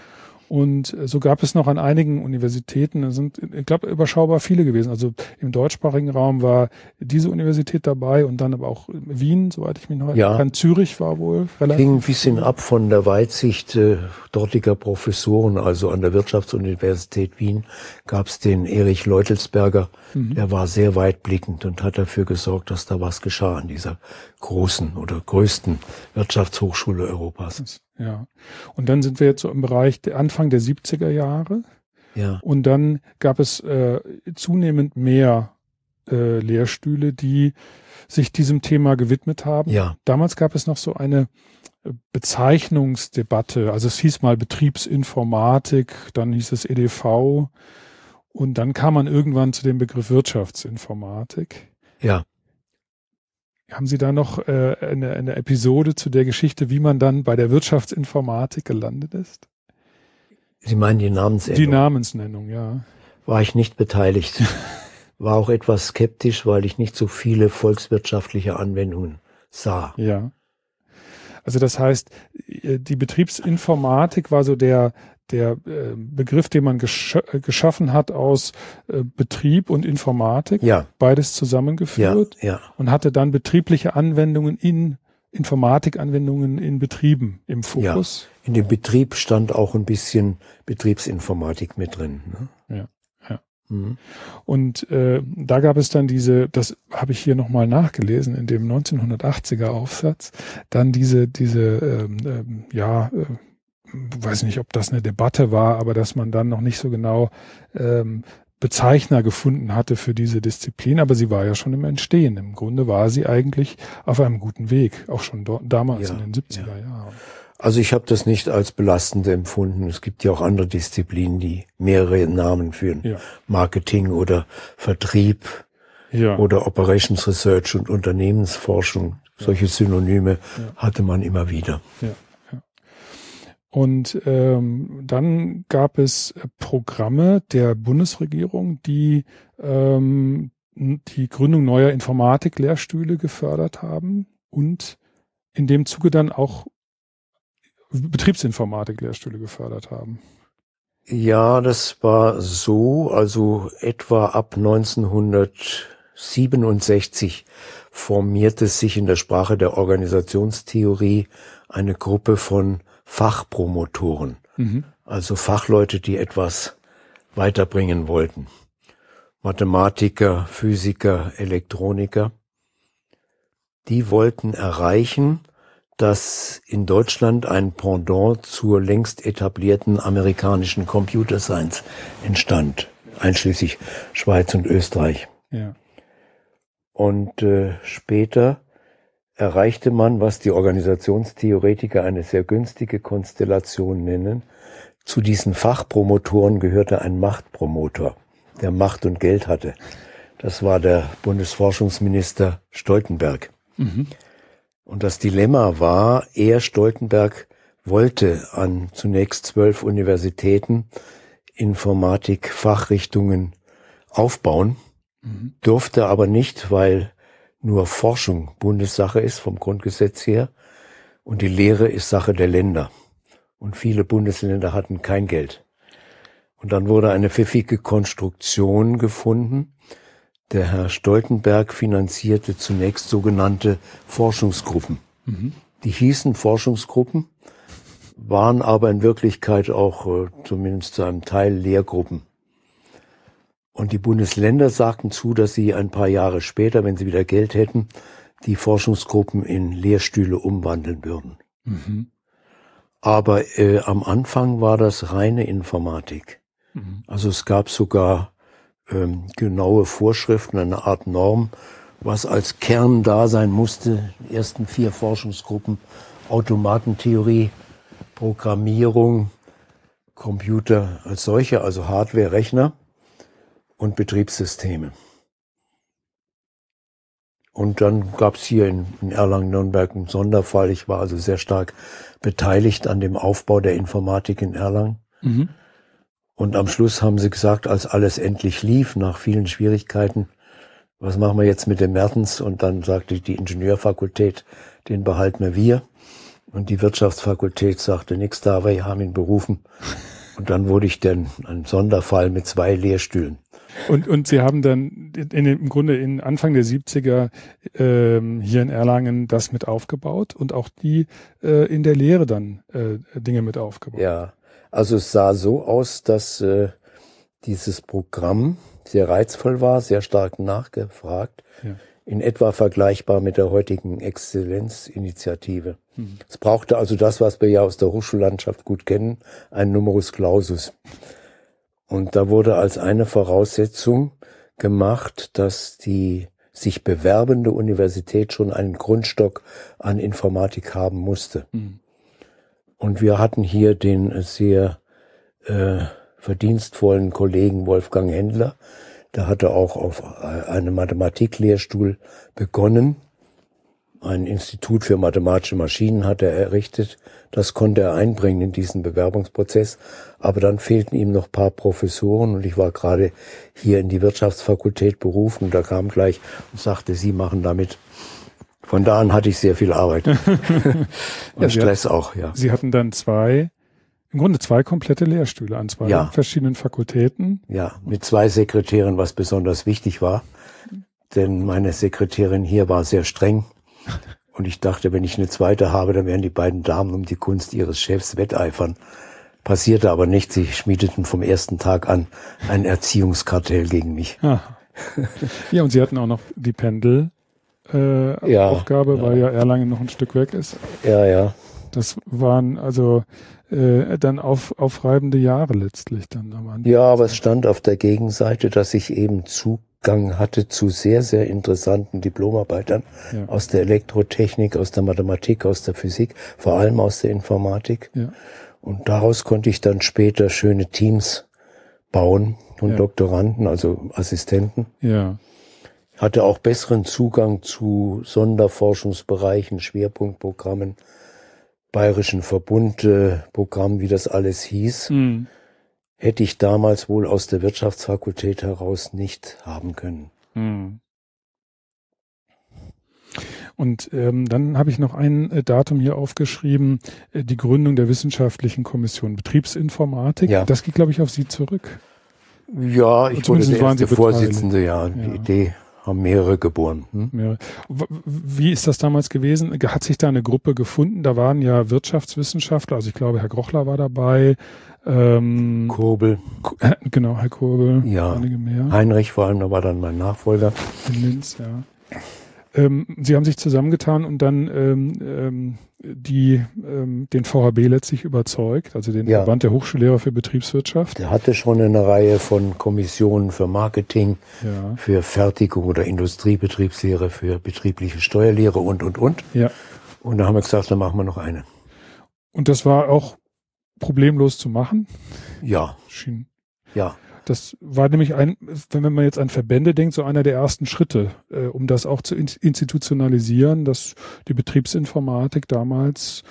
[0.53, 4.91] Und so gab es noch an einigen Universitäten, es sind, ich glaube, überschaubar viele gewesen.
[4.91, 9.89] Also im deutschsprachigen Raum war diese Universität dabei und dann aber auch Wien, soweit ich
[9.89, 10.37] mich noch ja.
[10.37, 10.53] kann.
[10.53, 11.83] Zürich war wohl relativ.
[11.83, 13.97] Hing ein bisschen ab von der Weitsicht äh,
[14.31, 15.57] dortiger Professoren.
[15.57, 17.63] Also an der Wirtschaftsuniversität Wien
[18.05, 20.35] gab es den Erich Leutelsberger, mhm.
[20.35, 23.99] der war sehr weitblickend und hat dafür gesorgt, dass da was geschah an dieser
[24.39, 25.79] großen oder größten
[26.13, 27.81] Wirtschaftshochschule Europas.
[27.97, 28.27] Ja.
[28.75, 31.63] Und dann sind wir jetzt so im Bereich der Anfang der 70er Jahre.
[32.15, 32.39] Ja.
[32.41, 33.99] Und dann gab es äh,
[34.35, 35.53] zunehmend mehr
[36.09, 37.53] äh, Lehrstühle, die
[38.07, 39.71] sich diesem Thema gewidmet haben.
[39.71, 39.95] Ja.
[40.05, 41.27] Damals gab es noch so eine
[41.83, 43.71] äh, Bezeichnungsdebatte.
[43.71, 47.49] Also es hieß mal Betriebsinformatik, dann hieß es EDV
[48.33, 51.71] und dann kam man irgendwann zu dem Begriff Wirtschaftsinformatik.
[52.01, 52.23] Ja.
[53.71, 57.35] Haben Sie da noch äh, eine, eine Episode zu der Geschichte, wie man dann bei
[57.35, 59.47] der Wirtschaftsinformatik gelandet ist?
[60.59, 61.63] Sie meinen die Namensnennung?
[61.63, 62.83] Die Namensnennung, ja.
[63.25, 64.43] War ich nicht beteiligt.
[65.17, 69.19] War auch etwas skeptisch, weil ich nicht so viele volkswirtschaftliche Anwendungen
[69.49, 69.93] sah.
[69.95, 70.31] Ja.
[71.43, 72.09] Also das heißt,
[72.47, 74.93] äh, die Betriebsinformatik war so der,
[75.31, 78.51] der äh, Begriff, den man gesch äh, geschaffen hat aus
[78.87, 80.87] äh, Betrieb und Informatik, ja.
[80.99, 82.61] beides zusammengeführt ja, ja.
[82.77, 84.97] und hatte dann betriebliche Anwendungen in
[85.31, 88.27] Informatikanwendungen in Betrieben im Fokus.
[88.43, 88.47] Ja.
[88.47, 92.21] In dem Betrieb stand auch ein bisschen Betriebsinformatik mit drin.
[92.27, 92.77] Ne?
[92.77, 92.87] Ja.
[93.69, 93.97] Mhm.
[94.45, 98.71] Und äh, da gab es dann diese, das habe ich hier nochmal nachgelesen, in dem
[98.71, 100.31] 1980er Aufsatz,
[100.69, 103.25] dann diese, diese, ähm, ähm, ja, äh,
[103.93, 107.29] weiß nicht, ob das eine Debatte war, aber dass man dann noch nicht so genau
[107.75, 108.23] ähm,
[108.59, 112.37] Bezeichner gefunden hatte für diese Disziplin, aber sie war ja schon im Entstehen.
[112.37, 116.31] Im Grunde war sie eigentlich auf einem guten Weg, auch schon dort, damals ja, in
[116.31, 116.77] den 70er ja.
[116.87, 117.13] Jahren.
[117.59, 119.87] Also ich habe das nicht als belastend empfunden.
[119.87, 123.01] Es gibt ja auch andere Disziplinen, die mehrere Namen führen.
[123.03, 123.17] Ja.
[123.47, 124.45] Marketing oder
[124.77, 125.45] Vertrieb
[126.11, 126.37] ja.
[126.37, 129.17] oder Operations Research und Unternehmensforschung.
[129.37, 130.37] Solche Synonyme
[130.77, 131.81] hatte man immer wieder.
[133.73, 139.25] Und ähm, dann gab es Programme der Bundesregierung, die
[139.59, 144.99] ähm, die Gründung neuer Informatik-Lehrstühle gefördert haben und
[145.55, 146.67] in dem Zuge dann auch
[147.89, 150.19] Betriebsinformatik-Lehrstühle gefördert haben.
[151.07, 157.45] Ja, das war so, also etwa ab 1967
[157.89, 161.27] formierte sich in der Sprache der Organisationstheorie
[161.69, 162.83] eine Gruppe von
[163.13, 164.85] Fachpromotoren, mhm.
[165.05, 166.77] also Fachleute, die etwas
[167.35, 168.47] weiterbringen wollten.
[169.43, 172.31] Mathematiker, Physiker, Elektroniker.
[173.87, 175.41] Die wollten erreichen,
[175.97, 181.83] dass in Deutschland ein Pendant zur längst etablierten amerikanischen Computer Science
[182.25, 183.77] entstand, einschließlich
[184.13, 185.27] Schweiz und Österreich.
[185.51, 185.75] Ja.
[186.93, 188.59] Und äh, später
[189.35, 194.43] erreichte man, was die Organisationstheoretiker eine sehr günstige Konstellation nennen.
[195.05, 198.15] Zu diesen Fachpromotoren gehörte ein Machtpromotor,
[198.61, 199.73] der Macht und Geld hatte.
[200.37, 203.51] Das war der Bundesforschungsminister Stoltenberg.
[203.77, 204.07] Mhm.
[204.83, 207.47] Und das Dilemma war, er, Stoltenberg,
[207.85, 210.89] wollte an zunächst zwölf Universitäten
[211.53, 213.53] Informatik-Fachrichtungen
[214.09, 214.77] aufbauen,
[215.21, 215.55] mhm.
[215.61, 217.12] durfte aber nicht, weil
[217.63, 220.49] nur Forschung Bundessache ist vom Grundgesetz her
[221.23, 222.91] und die Lehre ist Sache der Länder.
[223.57, 225.63] Und viele Bundesländer hatten kein Geld.
[226.57, 229.73] Und dann wurde eine pfiffige Konstruktion gefunden.
[230.51, 234.99] Der Herr Stoltenberg finanzierte zunächst sogenannte Forschungsgruppen.
[235.25, 235.53] Mhm.
[235.85, 237.27] Die hießen Forschungsgruppen,
[238.17, 242.23] waren aber in Wirklichkeit auch äh, zumindest zu einem Teil Lehrgruppen.
[243.73, 247.55] Und die Bundesländer sagten zu, dass sie ein paar Jahre später, wenn sie wieder Geld
[247.55, 247.89] hätten,
[248.45, 251.37] die Forschungsgruppen in Lehrstühle umwandeln würden.
[251.63, 252.07] Mhm.
[253.01, 256.41] Aber äh, am Anfang war das reine Informatik.
[256.73, 257.03] Mhm.
[257.07, 258.33] Also es gab sogar
[258.89, 261.49] ähm, genaue Vorschriften, eine Art Norm,
[261.99, 264.13] was als Kern da sein musste.
[264.19, 265.79] Die ersten vier Forschungsgruppen
[266.29, 267.49] Automatentheorie,
[268.15, 269.31] Programmierung,
[270.13, 272.73] Computer als solche, also Hardware, Rechner
[273.77, 274.91] und Betriebssysteme.
[277.53, 280.71] Und dann gab es hier in, in Erlangen-Nürnberg einen Sonderfall.
[280.71, 281.73] Ich war also sehr stark
[282.19, 284.97] beteiligt an dem Aufbau der Informatik in Erlangen.
[285.21, 285.49] Mhm.
[286.35, 290.29] Und am Schluss haben sie gesagt, als alles endlich lief, nach vielen Schwierigkeiten,
[290.97, 292.41] was machen wir jetzt mit dem Mertens?
[292.41, 294.45] Und dann sagte die Ingenieurfakultät,
[294.89, 295.83] den behalten wir.
[296.51, 299.63] Und die Wirtschaftsfakultät sagte nichts da, wir haben ihn berufen.
[300.37, 303.37] Und dann wurde ich dann ein Sonderfall mit zwei Lehrstühlen.
[303.87, 307.29] Und, und Sie haben dann in, im Grunde in Anfang der 70er
[307.75, 311.07] ähm, hier in Erlangen das mit aufgebaut und auch die
[311.41, 314.01] äh, in der Lehre dann äh, Dinge mit aufgebaut.
[314.01, 314.33] Ja,
[314.71, 316.69] also es sah so aus, dass äh,
[317.45, 321.75] dieses Programm sehr reizvoll war, sehr stark nachgefragt, ja.
[322.05, 325.77] in etwa vergleichbar mit der heutigen Exzellenzinitiative.
[325.95, 326.17] Mhm.
[326.27, 329.17] Es brauchte also das, was wir ja aus der Hochschullandschaft gut kennen,
[329.51, 330.73] ein Numerus Clausus.
[331.93, 334.13] Und da wurde als eine Voraussetzung
[334.57, 339.43] gemacht, dass die sich bewerbende Universität schon einen Grundstock
[339.77, 341.45] an Informatik haben musste.
[341.51, 341.81] Mhm.
[342.79, 344.79] Und wir hatten hier den sehr
[345.45, 345.81] äh,
[346.17, 348.55] verdienstvollen Kollegen Wolfgang Händler.
[349.13, 351.99] Der hatte auch auf äh, einem Mathematiklehrstuhl
[352.33, 352.95] begonnen
[354.03, 356.97] ein Institut für mathematische Maschinen hat er errichtet.
[357.31, 359.77] Das konnte er einbringen in diesen Bewerbungsprozess.
[360.19, 363.11] Aber dann fehlten ihm noch paar Professoren und ich war gerade
[363.55, 365.49] hier in die Wirtschaftsfakultät berufen.
[365.51, 366.19] Da kam gleich
[366.51, 367.77] und sagte, Sie machen damit.
[368.61, 370.07] Von da an hatte ich sehr viel Arbeit.
[371.35, 372.31] und ja, Stress hatten, auch, ja.
[372.33, 373.51] Sie hatten dann zwei,
[374.11, 376.07] im Grunde zwei komplette Lehrstühle an zwei ja.
[376.07, 377.41] verschiedenen Fakultäten.
[377.47, 380.23] Ja, mit zwei Sekretären, was besonders wichtig war.
[381.15, 383.45] Denn meine Sekretärin hier war sehr streng
[384.33, 387.15] und ich dachte, wenn ich eine zweite habe, dann werden die beiden Damen um die
[387.15, 388.75] Kunst ihres Chefs wetteifern.
[389.43, 390.31] Passierte aber nicht.
[390.31, 392.07] Sie schmiedeten vom ersten Tag an
[392.49, 394.17] ein Erziehungskartell gegen mich.
[394.21, 394.39] Ah.
[395.51, 397.11] Ja, und Sie hatten auch noch die Pendel.
[397.71, 399.01] Äh, ja, Aufgabe, ja.
[399.01, 400.57] weil ja Erlangen noch ein Stück weg ist.
[400.83, 401.33] Ja, ja.
[401.71, 403.03] Das waren also
[403.51, 406.71] äh, dann auf, aufreibende Jahre letztlich dann am Anfang.
[406.71, 409.25] Ja, aber es stand auf der Gegenseite, dass ich eben
[409.83, 413.25] Zugang hatte zu sehr, sehr interessanten Diplomarbeitern ja.
[413.27, 417.91] aus der Elektrotechnik, aus der Mathematik, aus der Physik, vor allem aus der Informatik.
[417.93, 418.13] Ja.
[418.61, 421.25] Und daraus konnte ich dann später schöne Teams
[421.91, 422.75] bauen und ja.
[422.77, 424.67] Doktoranden, also Assistenten.
[424.79, 425.17] Ja.
[425.97, 430.77] Hatte auch besseren Zugang zu Sonderforschungsbereichen, Schwerpunktprogrammen,
[431.73, 435.27] Bayerischen Verbundprogramm, wie das alles hieß, mhm.
[435.97, 440.11] Hätte ich damals wohl aus der Wirtschaftsfakultät heraus nicht haben können.
[440.33, 440.79] Mhm.
[443.55, 446.79] Und ähm, dann habe ich noch ein äh, Datum hier aufgeschrieben,
[447.11, 450.29] äh, die Gründung der Wissenschaftlichen Kommission Betriebsinformatik.
[450.29, 450.43] Ja.
[450.45, 451.79] Das geht, glaube ich, auf Sie zurück.
[452.59, 454.89] Ja, ich wurde der erste Vorsitzende, ja.
[454.89, 455.13] Die ja.
[455.13, 456.85] Idee haben mehrere geboren.
[456.91, 457.09] Hm?
[457.11, 457.37] Mehrere.
[458.05, 459.57] Wie ist das damals gewesen?
[459.63, 461.03] Hat sich da eine Gruppe gefunden?
[461.03, 464.35] Da waren ja Wirtschaftswissenschaftler, also ich glaube, Herr Grochler war dabei.
[464.85, 466.19] Ähm, Kurbel.
[466.91, 467.83] Genau, Herr Kurbel.
[467.85, 468.13] Ja.
[468.13, 468.71] Einige mehr.
[468.71, 470.53] Heinrich vor allem, da war dann mein Nachfolger.
[470.87, 471.63] In Linz, ja.
[472.55, 478.75] Ähm, sie haben sich zusammengetan und dann ähm, ähm, die ähm, den VHB letztlich überzeugt,
[478.75, 479.19] also den ja.
[479.19, 480.99] Verband der Hochschullehrer für Betriebswirtschaft.
[480.99, 484.75] Der hatte schon eine Reihe von Kommissionen für Marketing, ja.
[484.77, 489.23] für Fertigung oder Industriebetriebslehre, für betriebliche Steuerlehre und und und.
[489.33, 489.49] Ja.
[490.01, 491.43] Und da haben wir gesagt, dann machen wir noch eine.
[492.31, 493.17] Und das war auch
[493.79, 494.87] problemlos zu machen?
[495.41, 495.75] Ja.
[495.87, 496.27] Schien.
[496.75, 496.95] Ja.
[497.25, 498.37] Das war nämlich ein,
[498.71, 502.01] wenn man jetzt an Verbände denkt, so einer der ersten Schritte, äh, um das auch
[502.01, 503.95] zu institutionalisieren, dass
[504.27, 506.23] die Betriebsinformatik damals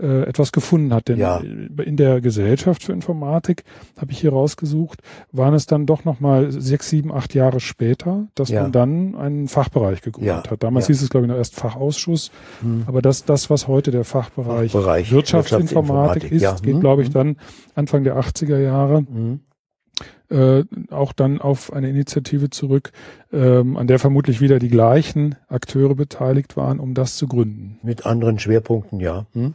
[0.00, 1.08] äh, etwas gefunden hat.
[1.08, 1.38] Denn ja.
[1.38, 3.64] in der Gesellschaft für Informatik,
[3.96, 5.00] habe ich hier rausgesucht,
[5.32, 8.62] waren es dann doch nochmal sechs, sieben, acht Jahre später, dass ja.
[8.62, 10.50] man dann einen Fachbereich gegründet ja.
[10.50, 10.62] hat.
[10.62, 12.30] Damals hieß es, glaube ich, noch erst Fachausschuss.
[12.60, 12.84] Hm.
[12.86, 16.80] Aber das, das, was heute der Fachbereich, Fachbereich Wirtschaftsinformatik, Wirtschaftsinformatik ist, geht, hm.
[16.80, 17.36] glaube ich, dann
[17.74, 18.98] Anfang der 80er Jahre.
[18.98, 19.40] Hm
[20.30, 22.92] äh, auch dann auf eine Initiative zurück,
[23.32, 27.78] ähm, an der vermutlich wieder die gleichen Akteure beteiligt waren, um das zu gründen.
[27.82, 29.26] Mit anderen Schwerpunkten, ja.
[29.32, 29.54] Hm?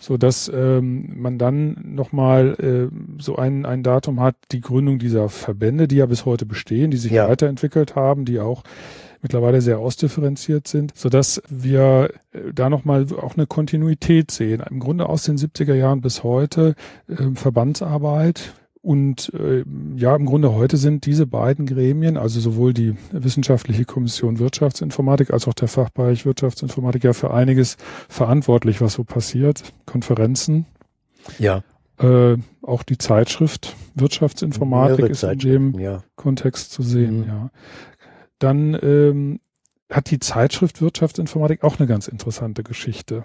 [0.00, 5.28] So dass ähm, man dann nochmal äh, so ein, ein Datum hat, die Gründung dieser
[5.28, 7.28] Verbände, die ja bis heute bestehen, die sich ja.
[7.28, 8.62] weiterentwickelt haben, die auch
[9.22, 14.62] mittlerweile sehr ausdifferenziert sind, so dass wir äh, da nochmal auch eine Kontinuität sehen.
[14.70, 16.74] Im Grunde aus den 70er Jahren bis heute
[17.08, 18.54] äh, Verbandsarbeit,
[18.86, 19.64] und äh,
[19.96, 25.48] ja, im Grunde heute sind diese beiden Gremien, also sowohl die Wissenschaftliche Kommission Wirtschaftsinformatik als
[25.48, 29.64] auch der Fachbereich Wirtschaftsinformatik ja für einiges verantwortlich, was so passiert.
[29.86, 30.66] Konferenzen.
[31.40, 31.64] Ja.
[31.98, 36.04] Äh, auch die Zeitschrift Wirtschaftsinformatik Mehrere ist in dem ja.
[36.14, 37.26] Kontext zu sehen, mhm.
[37.26, 37.50] ja.
[38.38, 39.40] Dann ähm,
[39.90, 43.24] hat die Zeitschrift Wirtschaftsinformatik auch eine ganz interessante Geschichte.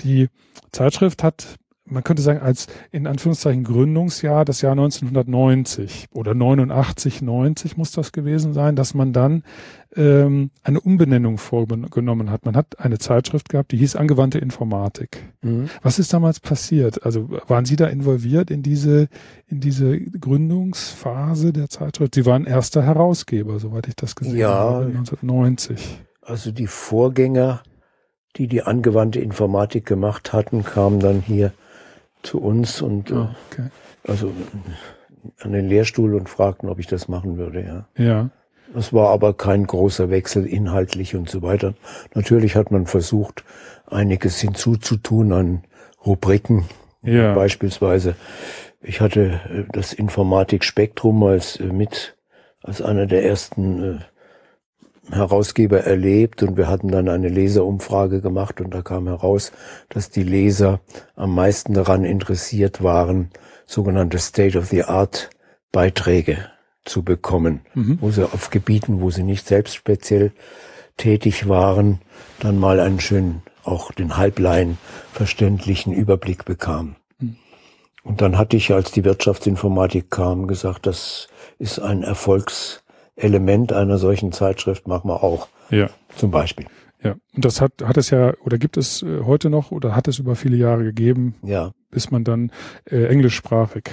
[0.00, 0.28] Die
[0.72, 7.76] Zeitschrift hat man könnte sagen, als in Anführungszeichen Gründungsjahr, das Jahr 1990 oder 89, 90
[7.76, 9.44] muss das gewesen sein, dass man dann
[9.94, 12.44] ähm, eine Umbenennung vorgenommen hat.
[12.44, 15.32] Man hat eine Zeitschrift gehabt, die hieß Angewandte Informatik.
[15.42, 15.70] Mhm.
[15.82, 17.04] Was ist damals passiert?
[17.04, 19.08] Also waren Sie da involviert in diese,
[19.46, 22.14] in diese Gründungsphase der Zeitschrift?
[22.14, 26.00] Sie waren erster Herausgeber, soweit ich das gesehen ja, habe, 1990.
[26.20, 27.62] Also die Vorgänger,
[28.36, 31.52] die die angewandte Informatik gemacht hatten, kamen dann hier
[32.26, 33.68] zu uns und oh, okay.
[34.06, 34.32] also
[35.40, 38.04] an den Lehrstuhl und fragten, ob ich das machen würde, ja.
[38.04, 38.30] Ja.
[38.74, 41.74] Es war aber kein großer Wechsel inhaltlich und so weiter.
[42.14, 43.44] Natürlich hat man versucht,
[43.86, 45.64] einiges hinzuzutun an
[46.04, 46.64] Rubriken.
[47.02, 47.34] Ja.
[47.34, 48.16] Beispielsweise,
[48.82, 52.16] ich hatte äh, das Informatikspektrum als äh, mit,
[52.62, 54.04] als einer der ersten
[55.10, 59.52] Herausgeber erlebt und wir hatten dann eine Leserumfrage gemacht und da kam heraus,
[59.88, 60.80] dass die Leser
[61.14, 63.30] am meisten daran interessiert waren,
[63.66, 65.30] sogenannte State-of-the-Art
[65.72, 66.46] Beiträge
[66.84, 67.98] zu bekommen, mhm.
[68.00, 70.32] wo sie auf Gebieten, wo sie nicht selbst speziell
[70.96, 72.00] tätig waren,
[72.40, 74.78] dann mal einen schönen, auch den Halblein
[75.12, 76.96] verständlichen Überblick bekamen.
[77.18, 77.36] Mhm.
[78.02, 82.82] Und dann hatte ich, als die Wirtschaftsinformatik kam, gesagt, das ist ein Erfolgs
[83.16, 85.48] Element einer solchen Zeitschrift machen wir auch.
[85.70, 85.90] Ja.
[86.14, 86.66] Zum Beispiel.
[87.02, 90.08] Ja, und das hat, hat es ja, oder gibt es äh, heute noch, oder hat
[90.08, 91.72] es über viele Jahre gegeben, ja.
[91.90, 92.50] bis man dann
[92.84, 93.90] äh, englischsprachig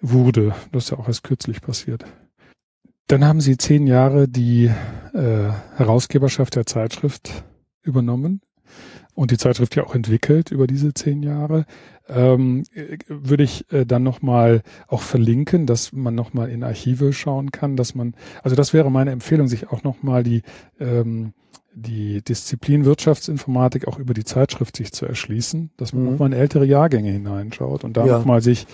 [0.00, 0.54] wurde.
[0.72, 2.04] Das ist ja auch erst kürzlich passiert.
[3.06, 4.70] Dann haben Sie zehn Jahre die
[5.12, 7.44] äh, Herausgeberschaft der Zeitschrift
[7.82, 8.40] übernommen.
[9.14, 11.64] und die Zeitschrift ja auch entwickelt über diese zehn Jahre,
[12.08, 12.64] ähm,
[13.08, 17.94] würde ich äh, dann nochmal auch verlinken, dass man nochmal in Archive schauen kann, dass
[17.94, 20.42] man, also das wäre meine Empfehlung, sich auch nochmal die
[20.80, 21.32] ähm,
[21.74, 26.10] die Disziplin Wirtschaftsinformatik auch über die Zeitschrift sich zu erschließen, dass man mhm.
[26.10, 28.18] nochmal in ältere Jahrgänge hineinschaut und da ja.
[28.18, 28.66] nochmal sich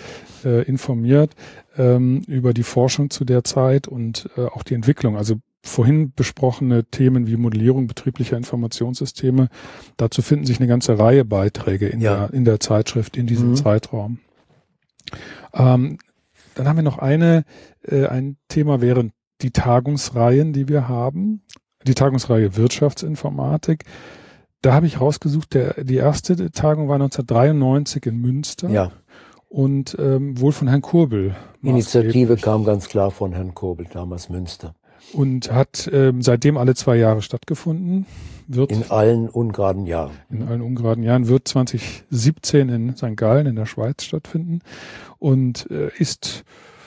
[0.43, 1.33] äh, informiert
[1.77, 5.15] ähm, über die Forschung zu der Zeit und äh, auch die Entwicklung.
[5.15, 9.49] Also vorhin besprochene Themen wie Modellierung betrieblicher Informationssysteme,
[9.97, 12.27] dazu finden sich eine ganze Reihe Beiträge in, ja.
[12.27, 13.55] der, in der Zeitschrift in diesem mhm.
[13.55, 14.19] Zeitraum.
[15.53, 15.97] Ähm,
[16.55, 17.43] dann haben wir noch eine,
[17.83, 21.41] äh, ein Thema während die Tagungsreihen, die wir haben,
[21.85, 23.85] die Tagungsreihe Wirtschaftsinformatik.
[24.61, 28.69] Da habe ich rausgesucht, der, die erste Tagung war 1993 in Münster.
[28.69, 28.91] Ja.
[29.47, 31.35] Und ähm, wohl von Herrn Kurbel.
[31.63, 34.75] Initiative kam ganz klar von Herrn Kurbel, damals Münster
[35.13, 38.05] und hat ähm, seitdem alle zwei Jahre stattgefunden.
[38.47, 40.11] Wird in allen ungeraden Jahren.
[40.29, 43.15] In allen ungeraden Jahren wird 2017 in St.
[43.15, 44.61] Gallen in der Schweiz stattfinden
[45.19, 46.43] und äh, ist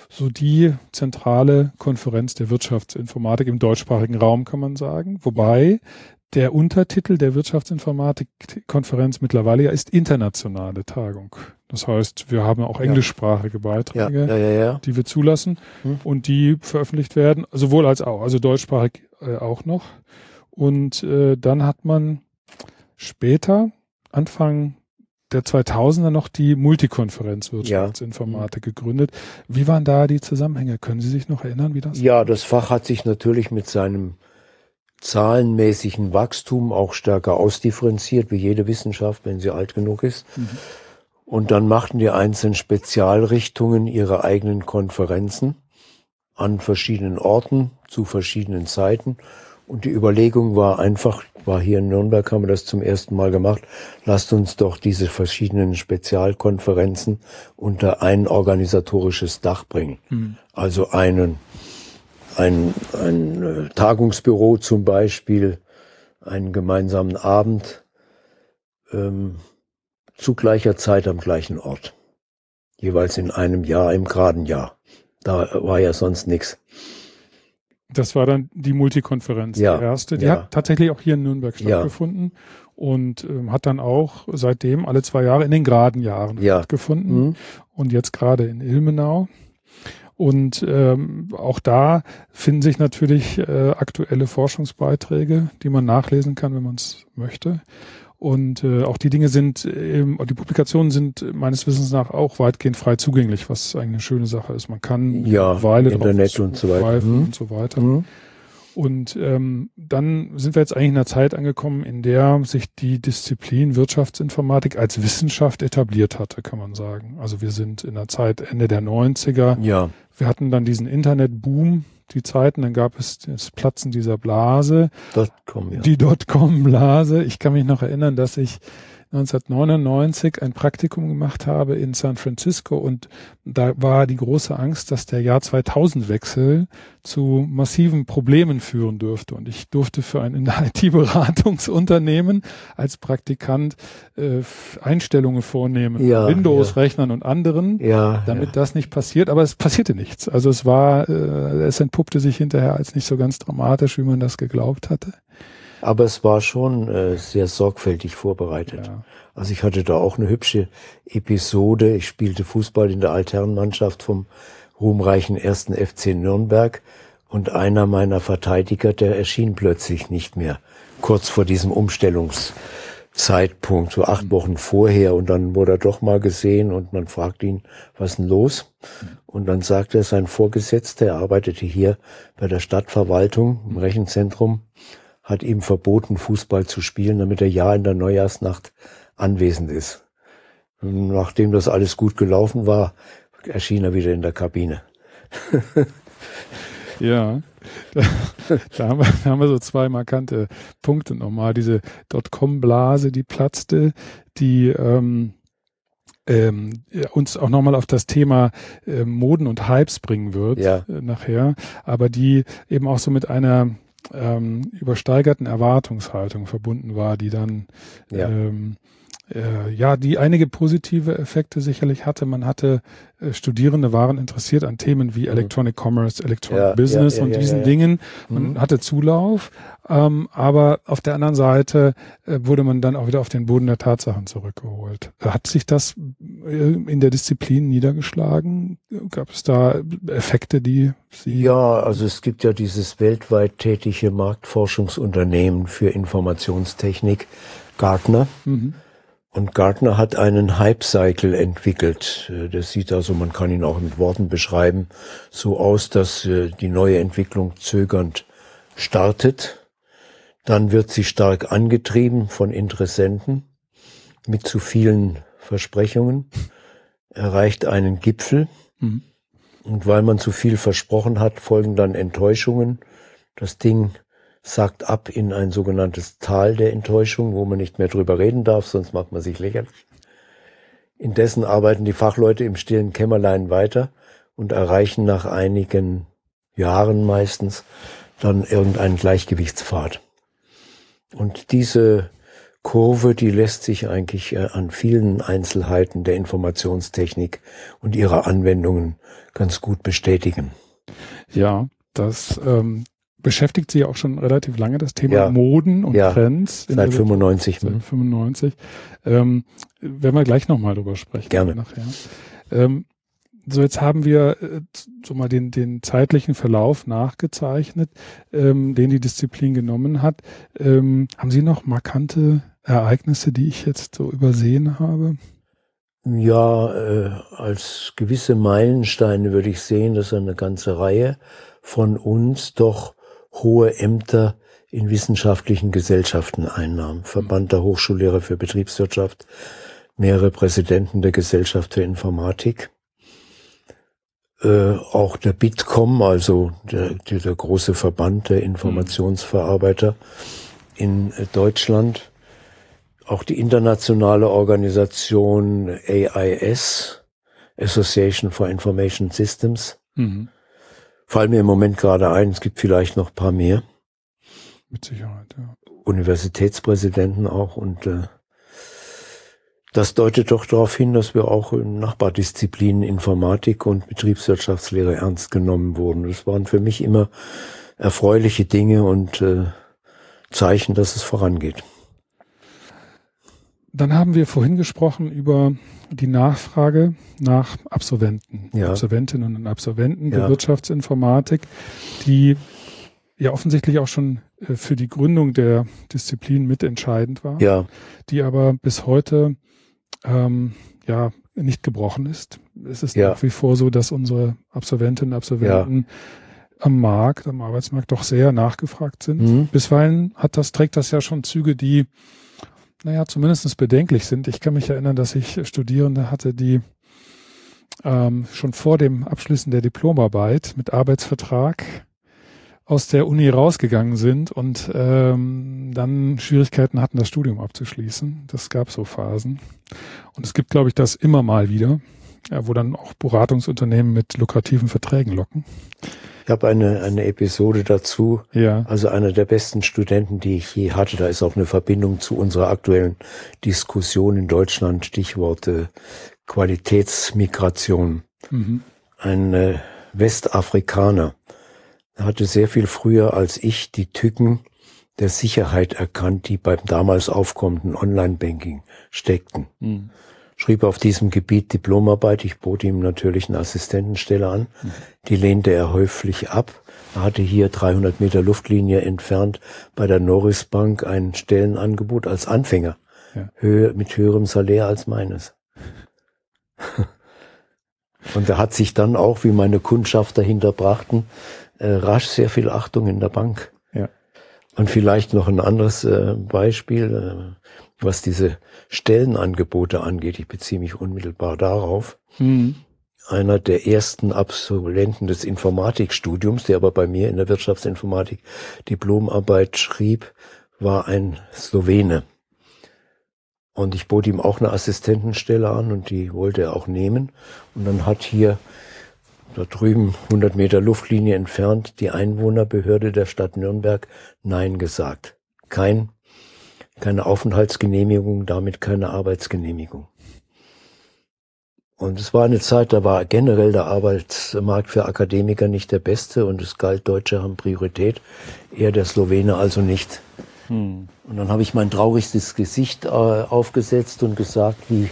[0.09, 5.19] so die zentrale Konferenz der Wirtschaftsinformatik im deutschsprachigen Raum, kann man sagen.
[5.23, 5.81] Wobei
[6.35, 11.37] der Untertitel der Wirtschaftsinformatik-Konferenz mittlerweile ja ist internationale Tagung.
[11.73, 16.01] Das heißt, wir haben auch englischsprachige Beiträge, ja, ja, die wir zulassen hm.
[16.05, 19.83] und die veröffentlicht werden, sowohl als auch, also deutschsprachig äh, auch noch.
[20.51, 22.21] Und äh, dann hat man
[22.97, 23.71] später,
[24.13, 24.77] Anfang
[25.33, 29.13] der 2000er noch die Multikonferenz Wirtschaftsinformatik gegründet.
[29.49, 30.77] Wie waren da die Zusammenhänge?
[30.77, 31.99] Können Sie sich noch erinnern, wie das?
[31.99, 34.15] Ja, das Fach hat sich natürlich mit seinem
[35.01, 40.27] zahlenmäßigen Wachstum auch stärker ausdifferenziert, wie jede Wissenschaft, wenn sie alt genug ist.
[40.37, 40.49] Mhm.
[41.33, 45.55] Und dann machten die einzelnen Spezialrichtungen ihre eigenen Konferenzen
[46.35, 49.17] an verschiedenen Orten zu verschiedenen Zeiten.
[49.67, 53.31] Und die Überlegung war einfach, war hier in Nürnberg, haben wir das zum ersten Mal
[53.31, 53.63] gemacht,
[54.05, 57.21] lasst uns doch diese verschiedenen Spezialkonferenzen
[57.57, 60.01] unter ein organisatorisches Dach bringen.
[60.11, 60.37] Mhm.
[60.53, 61.39] Also einen
[62.37, 65.63] ein, ein äh, Tagungsbüro zum Beispiel,
[66.21, 67.87] einen gemeinsamen Abend
[68.93, 69.37] ähm,
[70.17, 71.95] zu gleicher Zeit am gleichen Ort.
[72.79, 74.77] Jeweils in einem Jahr, im geraden Jahr.
[75.23, 76.59] Da war ja sonst nichts.
[77.89, 80.19] Das war dann die Multikonferenz, ja, die erste.
[80.19, 80.33] Die ja.
[80.33, 82.41] hat tatsächlich auch hier in Nürnberg stattgefunden ja.
[82.75, 86.59] und ähm, hat dann auch seitdem alle zwei Jahre in den geraden Jahren ja.
[86.59, 87.27] stattgefunden.
[87.27, 87.35] Mhm.
[87.75, 89.29] Und jetzt gerade in Ilmenau.
[90.17, 96.63] Und ähm, auch da finden sich natürlich äh, aktuelle Forschungsbeiträge, die man nachlesen kann, wenn
[96.63, 97.61] man es möchte.
[98.23, 102.77] Und äh, auch die Dinge sind, ähm, die Publikationen sind meines Wissens nach auch weitgehend
[102.77, 104.69] frei zugänglich, was eigentlich eine schöne Sache ist.
[104.69, 107.05] Man kann ja, Weile Internet und so weiter.
[107.05, 107.23] Mhm.
[107.25, 107.81] und so weiter.
[107.81, 108.05] Mhm.
[108.77, 113.03] Und ähm, dann sind wir jetzt eigentlich in einer Zeit angekommen, in der sich die
[113.03, 117.17] Disziplin Wirtschaftsinformatik als Wissenschaft etabliert hatte, kann man sagen.
[117.19, 119.61] Also wir sind in der Zeit Ende der 90er.
[119.61, 119.91] Ja.
[120.17, 124.91] Wir hatten dann diesen Internetboom, die Zeiten, dann gab es das Platzen dieser Blase.
[125.15, 125.81] Dotcom, ja.
[125.81, 127.23] Die Dotcom-Blase.
[127.23, 128.59] Ich kann mich noch erinnern, dass ich
[129.13, 133.09] 1999 ein Praktikum gemacht habe in San Francisco und
[133.45, 136.67] da war die große Angst, dass der Jahr 2000 Wechsel
[137.03, 139.35] zu massiven Problemen führen dürfte.
[139.35, 142.43] Und ich durfte für ein IT-Beratungsunternehmen
[142.77, 143.75] als Praktikant
[144.17, 144.43] äh,
[144.81, 147.15] Einstellungen vornehmen, ja, Windows-Rechnern ja.
[147.15, 148.53] und anderen, ja, damit ja.
[148.53, 149.29] das nicht passiert.
[149.29, 150.29] Aber es passierte nichts.
[150.29, 154.21] Also es war, äh, es entpuppte sich hinterher als nicht so ganz dramatisch, wie man
[154.21, 155.13] das geglaubt hatte.
[155.83, 158.87] Aber es war schon äh, sehr sorgfältig vorbereitet.
[158.87, 159.05] Ja.
[159.35, 160.69] Also ich hatte da auch eine hübsche
[161.07, 161.95] Episode.
[161.97, 164.27] Ich spielte Fußball in der Altherrenmannschaft vom
[164.81, 166.81] ruhmreichen ersten FC Nürnberg
[167.29, 170.59] und einer meiner Verteidiger, der erschien plötzlich nicht mehr.
[171.01, 175.15] Kurz vor diesem Umstellungszeitpunkt, so acht Wochen vorher.
[175.15, 177.63] Und dann wurde er doch mal gesehen und man fragt ihn,
[177.97, 178.71] was denn los?
[179.25, 181.97] Und dann sagte er, sein Vorgesetzter, er arbeitete hier
[182.37, 184.61] bei der Stadtverwaltung im Rechenzentrum,
[185.23, 188.73] hat ihm verboten, Fußball zu spielen, damit er ja in der Neujahrsnacht
[189.17, 190.05] anwesend ist.
[190.81, 192.95] Nachdem das alles gut gelaufen war,
[193.47, 194.83] erschien er wieder in der Kabine.
[197.01, 197.41] ja,
[197.95, 198.03] da,
[198.77, 200.49] da, haben wir, da haben wir so zwei markante
[200.83, 201.55] Punkte nochmal.
[201.55, 203.93] Diese Dotcom-Blase, die platzte,
[204.39, 205.35] die ähm,
[206.27, 208.51] ähm, uns auch nochmal auf das Thema
[208.87, 210.85] äh, Moden und Hypes bringen wird ja.
[210.89, 211.55] äh, nachher,
[211.85, 213.71] aber die eben auch so mit einer
[214.13, 217.67] ähm, übersteigerten Erwartungshaltung verbunden war, die dann
[218.11, 218.29] ja.
[218.29, 218.77] ähm,
[219.35, 222.27] äh, ja, die einige positive Effekte sicherlich hatte.
[222.27, 222.83] Man hatte
[223.21, 225.29] äh, Studierende waren interessiert an Themen wie mhm.
[225.29, 228.01] Electronic Commerce, Electronic ja, Business ja, ja, und diesen Dingen.
[228.29, 228.61] Man mhm.
[228.61, 229.51] hatte Zulauf,
[229.89, 231.95] ähm, aber auf der anderen Seite
[232.27, 235.13] äh, wurde man dann auch wieder auf den Boden der Tatsachen zurückgeholt.
[235.21, 235.95] Hat sich das
[236.47, 238.79] äh, in der Disziplin niedergeschlagen?
[239.11, 241.43] Gab es da Effekte, die Sie?
[241.43, 247.27] Ja, also es gibt ja dieses weltweit tätige Marktforschungsunternehmen für Informationstechnik,
[247.79, 248.27] Gartner.
[248.45, 248.75] Mhm
[249.33, 252.31] und Gartner hat einen Hype-Cycle entwickelt.
[252.31, 254.89] Äh, das sieht also, man kann ihn auch mit Worten beschreiben,
[255.31, 258.27] so aus, dass äh, die neue Entwicklung zögernd
[258.77, 259.67] startet.
[260.45, 263.45] Dann wird sie stark angetrieben von Interessenten
[264.27, 266.31] mit zu vielen Versprechungen,
[267.11, 268.49] erreicht einen Gipfel.
[268.79, 269.03] Mhm.
[269.65, 272.81] Und weil man zu viel versprochen hat, folgen dann Enttäuschungen.
[273.37, 273.93] Das Ding
[274.43, 278.67] sagt ab in ein sogenanntes Tal der Enttäuschung, wo man nicht mehr drüber reden darf,
[278.67, 279.87] sonst macht man sich lächerlich.
[280.99, 283.91] Indessen arbeiten die Fachleute im stillen Kämmerlein weiter
[284.37, 286.07] und erreichen nach einigen
[286.55, 287.65] Jahren meistens
[288.21, 290.01] dann irgendeinen Gleichgewichtspfad.
[291.15, 292.11] Und diese
[292.63, 297.41] Kurve, die lässt sich eigentlich äh, an vielen Einzelheiten der Informationstechnik
[297.81, 298.97] und ihrer Anwendungen
[299.35, 300.53] ganz gut bestätigen.
[301.33, 302.85] Ja, das ähm,
[303.23, 305.31] beschäftigt Sie auch schon relativ lange, das Thema ja.
[305.31, 306.13] Moden und ja.
[306.13, 306.67] Trends.
[306.69, 307.61] Seit 95.
[307.61, 308.55] Seit 95.
[309.05, 309.45] Ähm,
[309.81, 311.29] werden wir gleich nochmal drüber sprechen.
[311.29, 311.55] Gerne.
[311.55, 311.85] Nachher.
[312.51, 312.87] Ähm,
[313.47, 314.61] so, jetzt haben wir äh,
[315.05, 317.91] so mal den, den zeitlichen Verlauf nachgezeichnet,
[318.33, 320.23] ähm, den die Disziplin genommen hat.
[320.59, 325.17] Ähm, haben Sie noch markante Ereignisse, die ich jetzt so übersehen habe?
[326.05, 331.17] Ja, äh, als gewisse Meilensteine würde ich sehen, dass eine ganze Reihe
[331.61, 332.95] von uns doch
[333.33, 334.37] hohe Ämter
[334.71, 337.05] in wissenschaftlichen Gesellschaften einnahm.
[337.05, 339.27] Verband der Hochschullehrer für Betriebswirtschaft,
[339.97, 342.71] mehrere Präsidenten der Gesellschaft für Informatik,
[344.41, 349.95] äh, auch der Bitkom, also der, der, große Verband der Informationsverarbeiter
[350.75, 352.11] in Deutschland,
[353.05, 357.03] auch die internationale Organisation AIS,
[357.59, 360.31] Association for Information Systems, mhm
[361.07, 363.63] fallen mir im Moment gerade ein, es gibt vielleicht noch ein paar mehr.
[364.69, 365.55] Mit Sicherheit, ja.
[365.85, 368.03] Universitätspräsidenten auch und äh,
[369.73, 375.77] das deutet doch darauf hin, dass wir auch in Nachbardisziplinen Informatik und Betriebswirtschaftslehre ernst genommen
[375.79, 376.07] wurden.
[376.07, 377.09] Das waren für mich immer
[377.79, 379.47] erfreuliche Dinge und äh,
[380.31, 381.65] Zeichen, dass es vorangeht.
[383.73, 385.53] Dann haben wir vorhin gesprochen über
[385.91, 388.69] die Nachfrage nach Absolventen, ja.
[388.69, 390.29] Absolventinnen und Absolventen der ja.
[390.29, 391.43] Wirtschaftsinformatik,
[392.07, 392.37] die
[393.19, 397.67] ja offensichtlich auch schon äh, für die Gründung der Disziplin mitentscheidend war, ja.
[398.11, 399.37] die aber bis heute
[400.05, 400.53] ähm,
[400.87, 402.41] ja nicht gebrochen ist.
[402.69, 403.11] Es ist ja.
[403.11, 405.87] nach wie vor so, dass unsere Absolventinnen und Absolventen
[406.59, 409.23] am Markt, am Arbeitsmarkt doch sehr nachgefragt sind.
[409.23, 409.47] Mhm.
[409.47, 411.87] Bisweilen hat das, trägt das ja schon Züge, die
[412.85, 414.29] naja, zumindest bedenklich sind.
[414.29, 416.61] Ich kann mich erinnern, dass ich Studierende hatte, die
[417.85, 421.65] ähm, schon vor dem Abschließen der Diplomarbeit mit Arbeitsvertrag
[422.65, 428.25] aus der Uni rausgegangen sind und ähm, dann Schwierigkeiten hatten, das Studium abzuschließen.
[428.29, 429.41] Das gab so Phasen.
[430.15, 431.81] Und es gibt, glaube ich, das immer mal wieder,
[432.31, 435.45] ja, wo dann auch Beratungsunternehmen mit lukrativen Verträgen locken.
[436.25, 438.21] Ich habe eine, eine Episode dazu.
[438.33, 438.65] Ja.
[438.69, 440.97] Also einer der besten Studenten, die ich je hatte.
[440.97, 442.97] Da ist auch eine Verbindung zu unserer aktuellen
[443.45, 444.87] Diskussion in Deutschland.
[444.87, 445.69] Stichworte
[446.27, 448.03] Qualitätsmigration.
[448.31, 448.63] Mhm.
[448.99, 449.59] Ein äh,
[449.93, 451.17] Westafrikaner
[451.97, 454.41] hatte sehr viel früher als ich die Tücken
[455.01, 459.49] der Sicherheit erkannt, die beim damals aufkommenden Online-Banking steckten.
[459.59, 459.91] Mhm
[460.43, 462.25] schrieb auf diesem Gebiet Diplomarbeit.
[462.25, 464.49] Ich bot ihm natürlich eine Assistentenstelle an.
[465.07, 466.51] Die lehnte er häufig ab.
[466.97, 469.39] Er hatte hier 300 Meter Luftlinie entfernt
[469.77, 472.77] bei der Norris Bank ein Stellenangebot als Anfänger.
[473.15, 473.29] Ja.
[473.37, 475.35] Höhe, mit höherem Salär als meines.
[478.15, 481.07] Und er hat sich dann auch, wie meine Kundschaft dahinter brachten,
[481.59, 483.53] äh, rasch sehr viel Achtung in der Bank.
[483.73, 483.89] Ja.
[484.57, 487.37] Und vielleicht noch ein anderes äh, Beispiel.
[487.83, 491.99] Was diese Stellenangebote angeht, ich beziehe mich unmittelbar darauf.
[492.19, 492.55] Mhm.
[493.09, 498.23] Einer der ersten Absolventen des Informatikstudiums, der aber bei mir in der Wirtschaftsinformatik
[498.69, 500.15] Diplomarbeit schrieb,
[500.61, 502.05] war ein Slowene.
[503.55, 507.11] Und ich bot ihm auch eine Assistentenstelle an und die wollte er auch nehmen.
[507.55, 508.39] Und dann hat hier
[509.35, 513.89] da drüben 100 Meter Luftlinie entfernt die Einwohnerbehörde der Stadt Nürnberg
[514.23, 515.17] Nein gesagt.
[515.49, 515.91] Kein
[516.83, 519.87] keine Aufenthaltsgenehmigung, damit keine Arbeitsgenehmigung.
[521.77, 526.27] Und es war eine Zeit, da war generell der Arbeitsmarkt für Akademiker nicht der beste
[526.27, 528.01] und es galt, Deutsche haben Priorität,
[528.55, 530.01] eher der Slowene also nicht.
[530.49, 530.89] Hm.
[531.05, 534.91] Und dann habe ich mein traurigstes Gesicht äh, aufgesetzt und gesagt, wie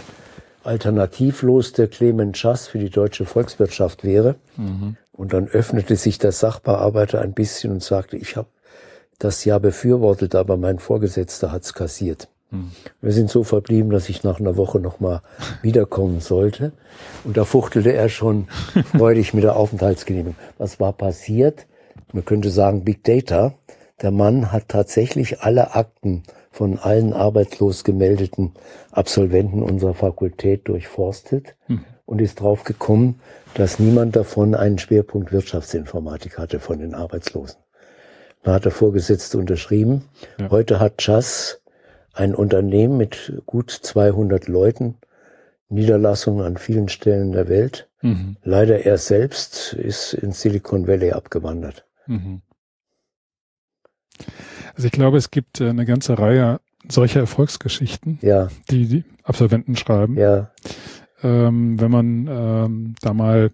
[0.63, 4.35] alternativlos der Clement Schass für die deutsche Volkswirtschaft wäre.
[4.57, 4.95] Mhm.
[5.11, 8.47] Und dann öffnete sich der Sachbearbeiter ein bisschen und sagte, ich habe
[9.23, 12.27] das ja befürwortet, aber mein Vorgesetzter hat's kassiert.
[12.49, 12.71] Hm.
[13.01, 15.21] Wir sind so verblieben, dass ich nach einer Woche nochmal
[15.61, 16.73] wiederkommen sollte.
[17.23, 18.47] Und da fuchtelte er schon
[18.97, 20.35] freudig mit der Aufenthaltsgenehmigung.
[20.57, 21.65] Was war passiert?
[22.13, 23.53] Man könnte sagen Big Data.
[24.01, 28.53] Der Mann hat tatsächlich alle Akten von allen arbeitslos gemeldeten
[28.91, 31.85] Absolventen unserer Fakultät durchforstet hm.
[32.05, 33.21] und ist drauf gekommen,
[33.53, 37.57] dass niemand davon einen Schwerpunkt Wirtschaftsinformatik hatte von den Arbeitslosen.
[38.43, 40.03] Da hat der Vorgesetzte unterschrieben.
[40.39, 40.49] Ja.
[40.49, 41.61] Heute hat Chas
[42.13, 44.95] ein Unternehmen mit gut 200 Leuten,
[45.69, 47.87] Niederlassungen an vielen Stellen der Welt.
[48.01, 48.37] Mhm.
[48.43, 51.85] Leider er selbst ist in Silicon Valley abgewandert.
[52.07, 52.41] Mhm.
[54.75, 58.49] Also ich glaube, es gibt äh, eine ganze Reihe solcher Erfolgsgeschichten, ja.
[58.69, 60.17] die die Absolventen schreiben.
[60.17, 60.51] Ja.
[61.23, 63.51] Ähm, wenn man ähm, da mal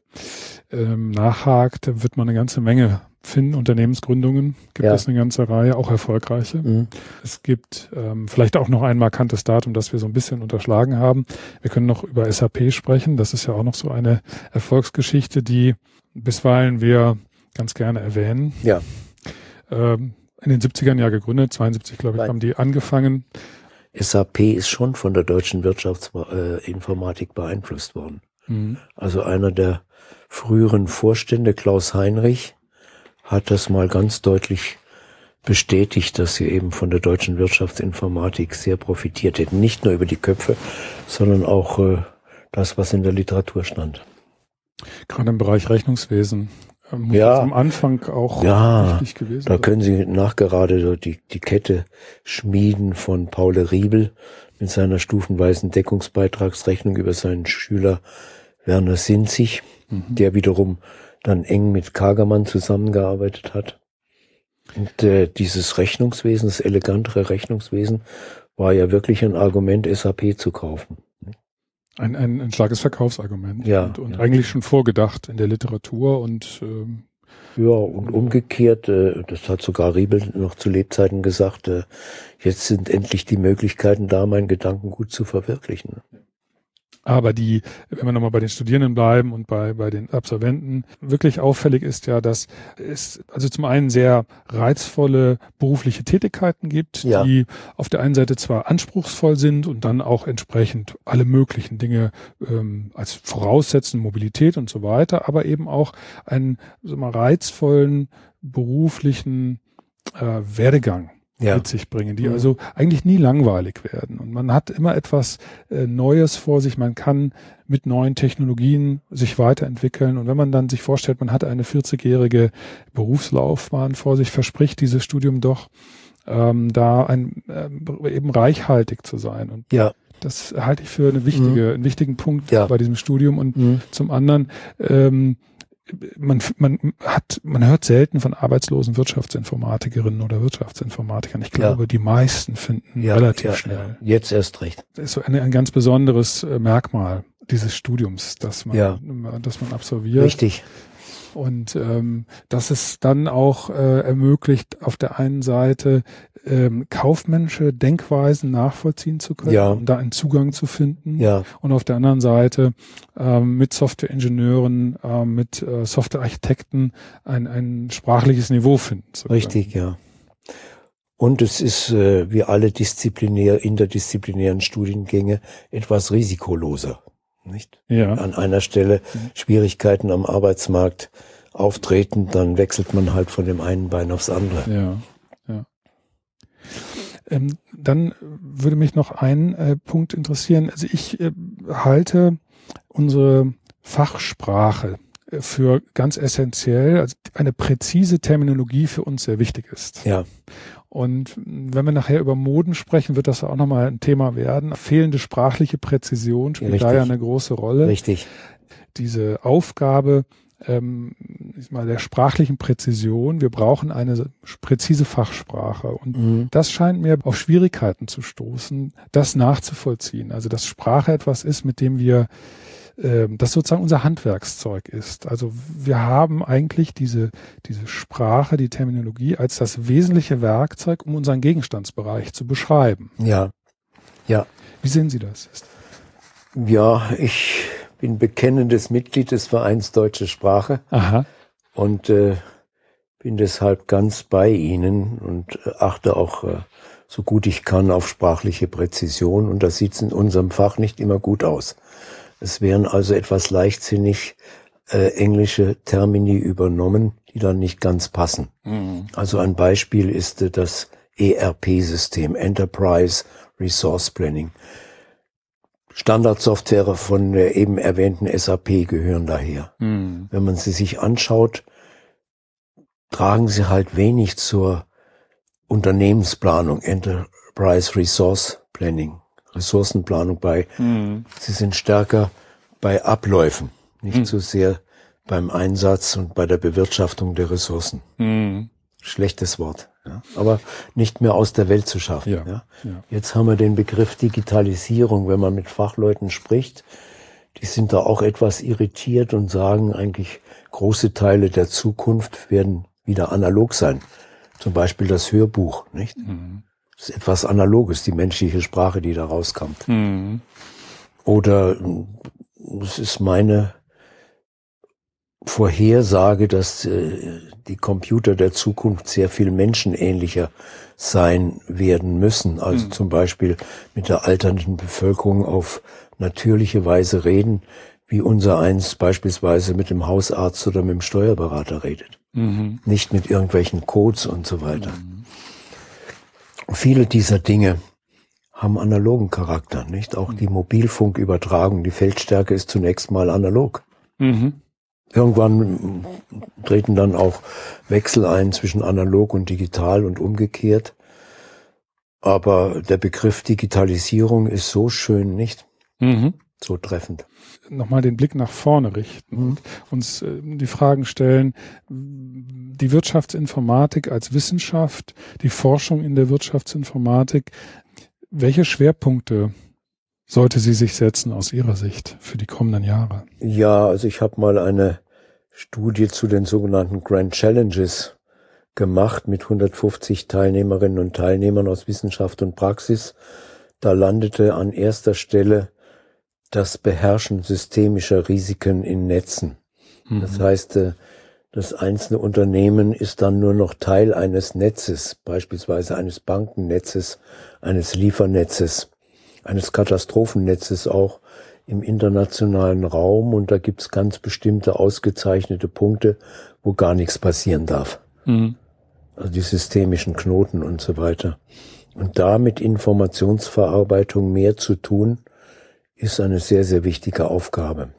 [0.71, 4.93] ähm, nachhakt, wird man eine ganze Menge finden, Unternehmensgründungen gibt ja.
[4.93, 6.57] es eine ganze Reihe, auch erfolgreiche.
[6.57, 6.87] Mhm.
[7.23, 10.97] Es gibt ähm, vielleicht auch noch ein markantes Datum, das wir so ein bisschen unterschlagen
[10.97, 11.25] haben.
[11.61, 13.17] Wir können noch über SAP sprechen.
[13.17, 14.21] Das ist ja auch noch so eine
[14.51, 15.75] Erfolgsgeschichte, die
[16.13, 17.17] bisweilen wir
[17.53, 18.53] ganz gerne erwähnen.
[18.63, 18.81] Ja.
[19.69, 22.29] Ähm, in den 70ern ja gegründet, 72 glaube ich, Nein.
[22.29, 23.25] haben die angefangen.
[23.93, 28.21] SAP ist schon von der deutschen Wirtschaftsinformatik beeinflusst worden.
[28.47, 28.77] Mhm.
[28.95, 29.81] Also einer der
[30.29, 32.55] früheren Vorstände, Klaus Heinrich,
[33.27, 34.77] hat das mal ganz deutlich
[35.45, 39.59] bestätigt, dass sie eben von der deutschen Wirtschaftsinformatik sehr profitiert hätten.
[39.59, 40.57] Nicht nur über die Köpfe,
[41.07, 41.99] sondern auch äh,
[42.51, 44.03] das, was in der Literatur stand.
[45.07, 46.49] Gerade im Bereich Rechnungswesen.
[46.91, 49.45] Ähm, ja, am Anfang auch ja, wichtig gewesen.
[49.47, 51.85] Da können Sie nachgerade die, die Kette
[52.23, 54.11] schmieden von Paul Riebel
[54.59, 58.01] mit seiner stufenweisen Deckungsbeitragsrechnung über seinen Schüler
[58.65, 60.03] Werner Sinzig, mhm.
[60.09, 60.77] der wiederum
[61.23, 63.79] dann eng mit Kagermann zusammengearbeitet hat.
[64.75, 68.01] Und äh, dieses Rechnungswesen, das elegantere Rechnungswesen,
[68.57, 70.97] war ja wirklich ein Argument, SAP zu kaufen.
[71.97, 73.65] Ein, ein, ein starkes Verkaufsargument.
[73.65, 73.85] Ja.
[73.85, 74.19] Und, und ja.
[74.19, 77.03] eigentlich schon vorgedacht in der Literatur und ähm,
[77.55, 81.83] ja, und umgekehrt, äh, das hat sogar Riebel noch zu Lebzeiten gesagt, äh,
[82.39, 86.01] jetzt sind endlich die Möglichkeiten da, meinen Gedanken gut zu verwirklichen.
[87.07, 91.39] Aber die, wenn wir nochmal bei den Studierenden bleiben und bei, bei den Absolventen, wirklich
[91.39, 92.47] auffällig ist ja, dass
[92.77, 97.23] es also zum einen sehr reizvolle berufliche Tätigkeiten gibt, ja.
[97.23, 97.45] die
[97.77, 102.11] auf der einen Seite zwar anspruchsvoll sind und dann auch entsprechend alle möglichen Dinge
[102.45, 105.93] ähm, als voraussetzen, Mobilität und so weiter, aber eben auch
[106.25, 108.09] einen so mal reizvollen
[108.41, 109.61] beruflichen
[110.13, 111.55] äh, Werdegang ja.
[111.55, 112.33] mit sich bringen, die mhm.
[112.33, 114.17] also eigentlich nie langweilig werden.
[114.19, 115.37] Und man hat immer etwas
[115.69, 117.33] äh, Neues vor sich, man kann
[117.67, 120.17] mit neuen Technologien sich weiterentwickeln.
[120.17, 122.51] Und wenn man dann sich vorstellt, man hat eine 40-jährige
[122.93, 125.69] Berufslaufbahn vor sich, verspricht dieses Studium doch,
[126.25, 127.69] ähm, da ein, äh,
[128.09, 129.49] eben reichhaltig zu sein.
[129.49, 129.93] Und ja.
[130.19, 131.73] das halte ich für eine wichtige, mhm.
[131.75, 132.65] einen wichtigen Punkt ja.
[132.65, 133.37] bei diesem Studium.
[133.37, 133.81] Und mhm.
[133.91, 135.37] zum anderen, ähm,
[136.17, 141.41] man, man hat, man hört selten von arbeitslosen Wirtschaftsinformatikerinnen oder Wirtschaftsinformatikern.
[141.41, 141.87] Ich glaube, ja.
[141.87, 143.97] die meisten finden ja, relativ ja, schnell.
[144.01, 144.85] Jetzt erst recht.
[144.95, 149.71] Das ist so eine, ein ganz besonderes äh, Merkmal dieses Studiums, dass man, dass man
[149.71, 150.25] absolviert.
[150.25, 150.63] Richtig.
[151.37, 156.01] Und ähm, dass es dann auch äh, ermöglicht, auf der einen Seite
[156.47, 159.69] ähm, kaufmännische Denkweisen nachvollziehen zu können, ja.
[159.69, 161.19] um da einen Zugang zu finden.
[161.19, 161.43] Ja.
[161.61, 162.73] Und auf der anderen Seite
[163.15, 169.35] ähm, mit Softwareingenieuren, äh, mit äh, Softwarearchitekten ein, ein sprachliches Niveau finden zu können.
[169.37, 169.95] Richtig, ja.
[171.17, 177.03] Und es ist äh, wie alle disziplinär, interdisziplinären Studiengänge etwas risikoloser
[177.47, 177.79] nicht?
[177.87, 178.13] Ja.
[178.13, 179.01] An einer Stelle
[179.33, 181.09] Schwierigkeiten am Arbeitsmarkt
[181.53, 184.71] auftreten, dann wechselt man halt von dem einen Bein aufs andere.
[184.71, 184.97] Ja,
[185.47, 185.65] ja.
[187.29, 190.69] Ähm, dann würde mich noch ein äh, Punkt interessieren.
[190.69, 191.31] Also ich äh,
[191.67, 192.37] halte
[192.87, 194.97] unsere Fachsprache
[195.31, 200.05] äh, für ganz essentiell, also eine präzise Terminologie für uns sehr wichtig ist.
[200.05, 200.25] Ja.
[200.97, 204.73] Und wenn wir nachher über Moden sprechen, wird das auch nochmal ein Thema werden.
[204.73, 206.89] Fehlende sprachliche Präzision spielt Richtig.
[206.89, 207.87] da ja eine große Rolle.
[207.87, 208.25] Richtig.
[208.97, 210.25] Diese Aufgabe,
[210.65, 211.11] ähm,
[211.55, 213.41] ich mal, der sprachlichen Präzision.
[213.41, 215.89] Wir brauchen eine präzise Fachsprache.
[215.89, 216.47] Und mhm.
[216.49, 220.31] das scheint mir auf Schwierigkeiten zu stoßen, das nachzuvollziehen.
[220.31, 222.25] Also, dass Sprache etwas ist, mit dem wir
[223.01, 225.27] ähm, das sozusagen unser Handwerkszeug ist.
[225.27, 227.31] Also wir haben eigentlich diese,
[227.65, 233.11] diese Sprache, die Terminologie als das wesentliche Werkzeug, um unseren Gegenstandsbereich zu beschreiben.
[233.17, 233.51] Ja,
[234.27, 234.45] ja.
[234.81, 235.49] Wie sehen Sie das?
[236.55, 237.65] Ja, ich
[237.99, 240.79] bin bekennendes Mitglied des Vereins Deutsche Sprache.
[240.89, 241.25] Aha.
[241.73, 242.35] Und äh,
[243.19, 246.57] bin deshalb ganz bei Ihnen und äh, achte auch äh,
[247.07, 249.49] so gut ich kann auf sprachliche Präzision.
[249.49, 251.75] Und das sieht in unserem Fach nicht immer gut aus.
[252.39, 254.35] Es wären also etwas leichtsinnig
[254.89, 258.49] äh, englische Termini übernommen, die dann nicht ganz passen.
[258.63, 259.07] Mhm.
[259.15, 263.25] Also ein Beispiel ist äh, das ERP-System, Enterprise
[263.59, 264.51] Resource Planning.
[265.93, 269.73] Standardsoftware von der eben erwähnten SAP gehören daher.
[269.79, 270.27] Mhm.
[270.29, 271.63] Wenn man sie sich anschaut,
[273.09, 274.85] tragen sie halt wenig zur
[275.67, 279.19] Unternehmensplanung, Enterprise Resource Planning,
[279.53, 280.67] Ressourcenplanung bei.
[280.77, 281.25] Mhm.
[281.39, 282.31] Sie sind stärker
[282.81, 283.71] bei Abläufen,
[284.01, 284.25] nicht mhm.
[284.25, 284.79] so sehr
[285.25, 288.01] beim Einsatz und bei der Bewirtschaftung der Ressourcen.
[288.17, 288.69] Mhm.
[289.01, 290.21] Schlechtes Wort, ja.
[290.35, 290.59] aber
[290.95, 292.33] nicht mehr aus der Welt zu schaffen.
[292.33, 292.43] Ja.
[292.45, 292.63] ja.
[292.83, 293.03] Ja.
[293.09, 296.83] Jetzt haben wir den Begriff Digitalisierung, wenn man mit Fachleuten spricht,
[297.61, 300.39] die sind da auch etwas irritiert und sagen eigentlich,
[300.71, 304.01] große Teile der Zukunft werden wieder analog sein.
[304.59, 306.17] Zum Beispiel das Hörbuch, nicht?
[306.17, 306.63] Mhm.
[306.97, 309.87] Das ist etwas Analoges, die menschliche Sprache, die da rauskommt.
[309.87, 310.41] Mhm.
[311.23, 311.77] Oder
[312.81, 313.73] es ist meine
[315.45, 320.51] Vorhersage, dass äh, die Computer der Zukunft sehr viel menschenähnlicher
[320.95, 322.59] sein werden müssen.
[322.59, 322.91] Also mhm.
[322.91, 323.57] zum Beispiel
[323.93, 325.81] mit der alternden Bevölkerung auf
[326.17, 327.61] natürliche Weise reden,
[328.07, 332.19] wie unser eins beispielsweise mit dem Hausarzt oder mit dem Steuerberater redet.
[332.33, 332.79] Mhm.
[332.85, 334.91] Nicht mit irgendwelchen Codes und so weiter.
[334.91, 335.16] Mhm.
[336.69, 337.79] Viele dieser Dinge
[338.53, 340.17] haben analogen Charakter, nicht?
[340.17, 343.83] Auch die Mobilfunkübertragung, die Feldstärke ist zunächst mal analog.
[344.17, 344.61] Mhm.
[345.13, 346.05] Irgendwann
[346.65, 347.41] treten dann auch
[347.87, 350.95] Wechsel ein zwischen analog und digital und umgekehrt.
[352.19, 355.65] Aber der Begriff Digitalisierung ist so schön, nicht?
[355.99, 356.33] Mhm.
[356.61, 357.25] So treffend.
[357.69, 359.49] Nochmal den Blick nach vorne richten mhm.
[359.49, 359.61] und
[359.91, 361.53] uns äh, die Fragen stellen,
[361.89, 367.51] die Wirtschaftsinformatik als Wissenschaft, die Forschung in der Wirtschaftsinformatik,
[368.29, 369.51] welche Schwerpunkte
[370.25, 373.23] sollte sie sich setzen aus Ihrer Sicht für die kommenden Jahre?
[373.39, 374.99] Ja, also ich habe mal eine
[375.49, 378.17] Studie zu den sogenannten Grand Challenges
[378.75, 383.15] gemacht mit 150 Teilnehmerinnen und Teilnehmern aus Wissenschaft und Praxis.
[383.79, 385.71] Da landete an erster Stelle
[386.51, 389.57] das Beherrschen systemischer Risiken in Netzen.
[390.09, 390.21] Mhm.
[390.21, 390.91] Das heißt, äh,
[391.51, 397.19] das einzelne Unternehmen ist dann nur noch Teil eines Netzes, beispielsweise eines Bankennetzes,
[397.61, 398.89] eines Liefernetzes,
[399.43, 401.19] eines Katastrophennetzes auch
[401.65, 403.33] im internationalen Raum.
[403.33, 406.17] Und da gibt's ganz bestimmte ausgezeichnete Punkte,
[406.63, 407.99] wo gar nichts passieren darf.
[408.25, 408.55] Mhm.
[409.15, 411.39] Also die systemischen Knoten und so weiter.
[411.95, 415.19] Und da mit Informationsverarbeitung mehr zu tun,
[415.97, 417.89] ist eine sehr, sehr wichtige Aufgabe.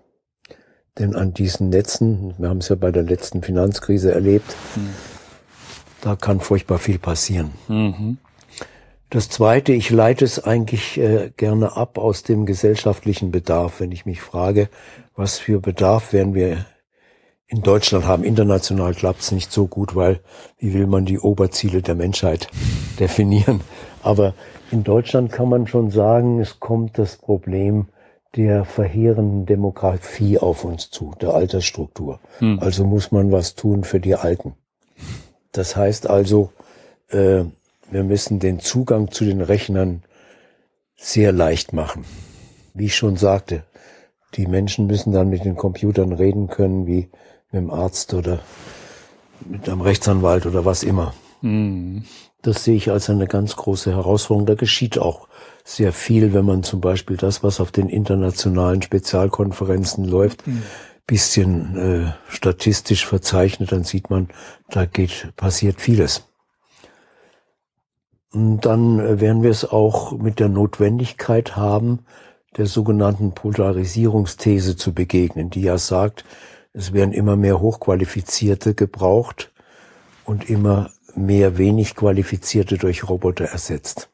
[0.99, 4.91] Denn an diesen Netzen, wir haben es ja bei der letzten Finanzkrise erlebt, mhm.
[6.01, 7.53] da kann furchtbar viel passieren.
[7.69, 8.19] Mhm.
[9.11, 14.05] Das Zweite, ich leite es eigentlich äh, gerne ab aus dem gesellschaftlichen Bedarf, wenn ich
[14.07, 14.69] mich frage,
[15.17, 16.67] was für Bedarf werden wir
[17.47, 18.25] in Deutschland haben.
[18.25, 20.21] International klappt es nicht so gut, weil
[20.59, 22.49] wie will man die Oberziele der Menschheit
[23.01, 23.63] definieren?
[24.03, 24.35] Aber
[24.71, 27.87] in Deutschland kann man schon sagen, es kommt das Problem
[28.37, 32.21] der verheerenden Demografie auf uns zu, der Altersstruktur.
[32.39, 32.59] Hm.
[32.61, 34.55] Also muss man was tun für die Alten.
[35.53, 36.53] Das heißt also,
[37.09, 37.45] äh,
[37.91, 40.03] wir müssen den Zugang zu den Rechnern
[40.97, 42.05] sehr leicht machen.
[42.75, 43.65] Wie ich schon sagte,
[44.35, 47.09] die Menschen müssen dann mit den Computern reden können, wie
[47.51, 48.41] mit dem Arzt oder
[49.47, 51.15] mit einem Rechtsanwalt oder was immer.
[51.41, 52.05] Mhm.
[52.43, 54.47] Das sehe ich als eine ganz große Herausforderung.
[54.47, 55.29] Da geschieht auch
[55.65, 60.63] sehr viel, wenn man zum Beispiel das, was auf den internationalen Spezialkonferenzen läuft, mhm.
[61.07, 64.29] bisschen äh, statistisch verzeichnet, dann sieht man,
[64.71, 66.25] da geht, passiert vieles.
[68.33, 72.01] Und dann äh, werden wir es auch mit der Notwendigkeit haben,
[72.57, 76.25] der sogenannten Polarisierungsthese zu begegnen, die ja sagt,
[76.73, 79.51] es werden immer mehr Hochqualifizierte gebraucht
[80.25, 80.91] und immer
[81.27, 84.09] mehr wenig Qualifizierte durch Roboter ersetzt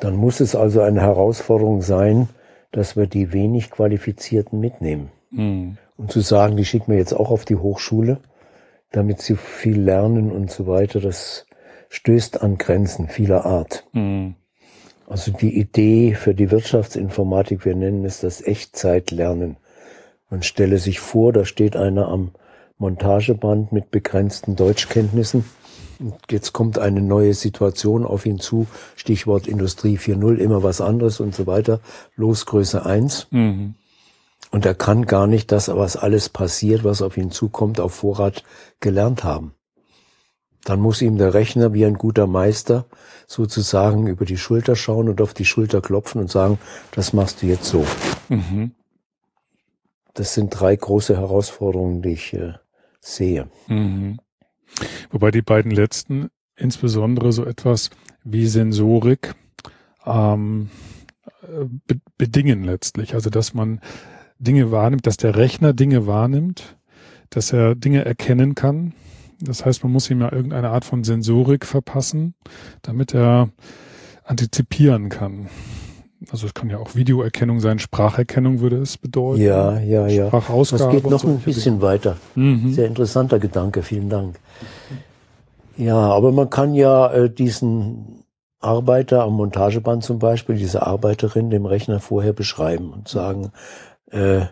[0.00, 2.28] dann muss es also eine Herausforderung sein,
[2.72, 5.10] dass wir die wenig Qualifizierten mitnehmen.
[5.30, 5.78] Mhm.
[5.96, 8.20] Und zu sagen, die schicken wir jetzt auch auf die Hochschule,
[8.92, 11.46] damit sie viel lernen und so weiter, das
[11.88, 13.84] stößt an Grenzen vieler Art.
[13.92, 14.34] Mhm.
[15.06, 19.56] Also die Idee für die Wirtschaftsinformatik, wir nennen es das Echtzeitlernen.
[20.30, 22.32] Man stelle sich vor, da steht einer am
[22.76, 25.44] Montageband mit begrenzten Deutschkenntnissen.
[25.98, 28.66] Und jetzt kommt eine neue Situation auf ihn zu.
[28.96, 31.80] Stichwort Industrie 4.0, immer was anderes und so weiter.
[32.16, 33.28] Losgröße 1.
[33.30, 33.74] Mhm.
[34.50, 38.44] Und er kann gar nicht das, was alles passiert, was auf ihn zukommt, auf Vorrat
[38.80, 39.52] gelernt haben.
[40.64, 42.86] Dann muss ihm der Rechner wie ein guter Meister
[43.26, 46.58] sozusagen über die Schulter schauen und auf die Schulter klopfen und sagen,
[46.92, 47.84] das machst du jetzt so.
[48.28, 48.72] Mhm.
[50.14, 52.54] Das sind drei große Herausforderungen, die ich äh,
[53.00, 53.48] sehe.
[53.66, 54.18] Mhm.
[55.10, 57.90] Wobei die beiden letzten insbesondere so etwas
[58.24, 59.34] wie Sensorik
[60.04, 60.70] ähm,
[61.86, 63.14] be bedingen letztlich.
[63.14, 63.80] Also dass man
[64.38, 66.76] Dinge wahrnimmt, dass der Rechner Dinge wahrnimmt,
[67.30, 68.92] dass er Dinge erkennen kann.
[69.40, 72.34] Das heißt, man muss ihm ja irgendeine Art von Sensorik verpassen,
[72.82, 73.50] damit er
[74.24, 75.48] antizipieren kann.
[76.30, 79.40] Also es kann ja auch Videoerkennung sein, Spracherkennung würde es bedeuten.
[79.40, 80.26] Ja, ja, ja.
[80.26, 80.84] Sprachausgabe.
[80.84, 82.16] Das geht noch ein bisschen weiter.
[82.34, 82.72] Mhm.
[82.72, 84.36] Sehr interessanter Gedanke, vielen Dank.
[85.76, 88.24] Ja, aber man kann ja äh, diesen
[88.58, 93.52] Arbeiter am Montageband zum Beispiel, diese Arbeiterin dem Rechner vorher beschreiben und sagen,
[94.10, 94.46] äh,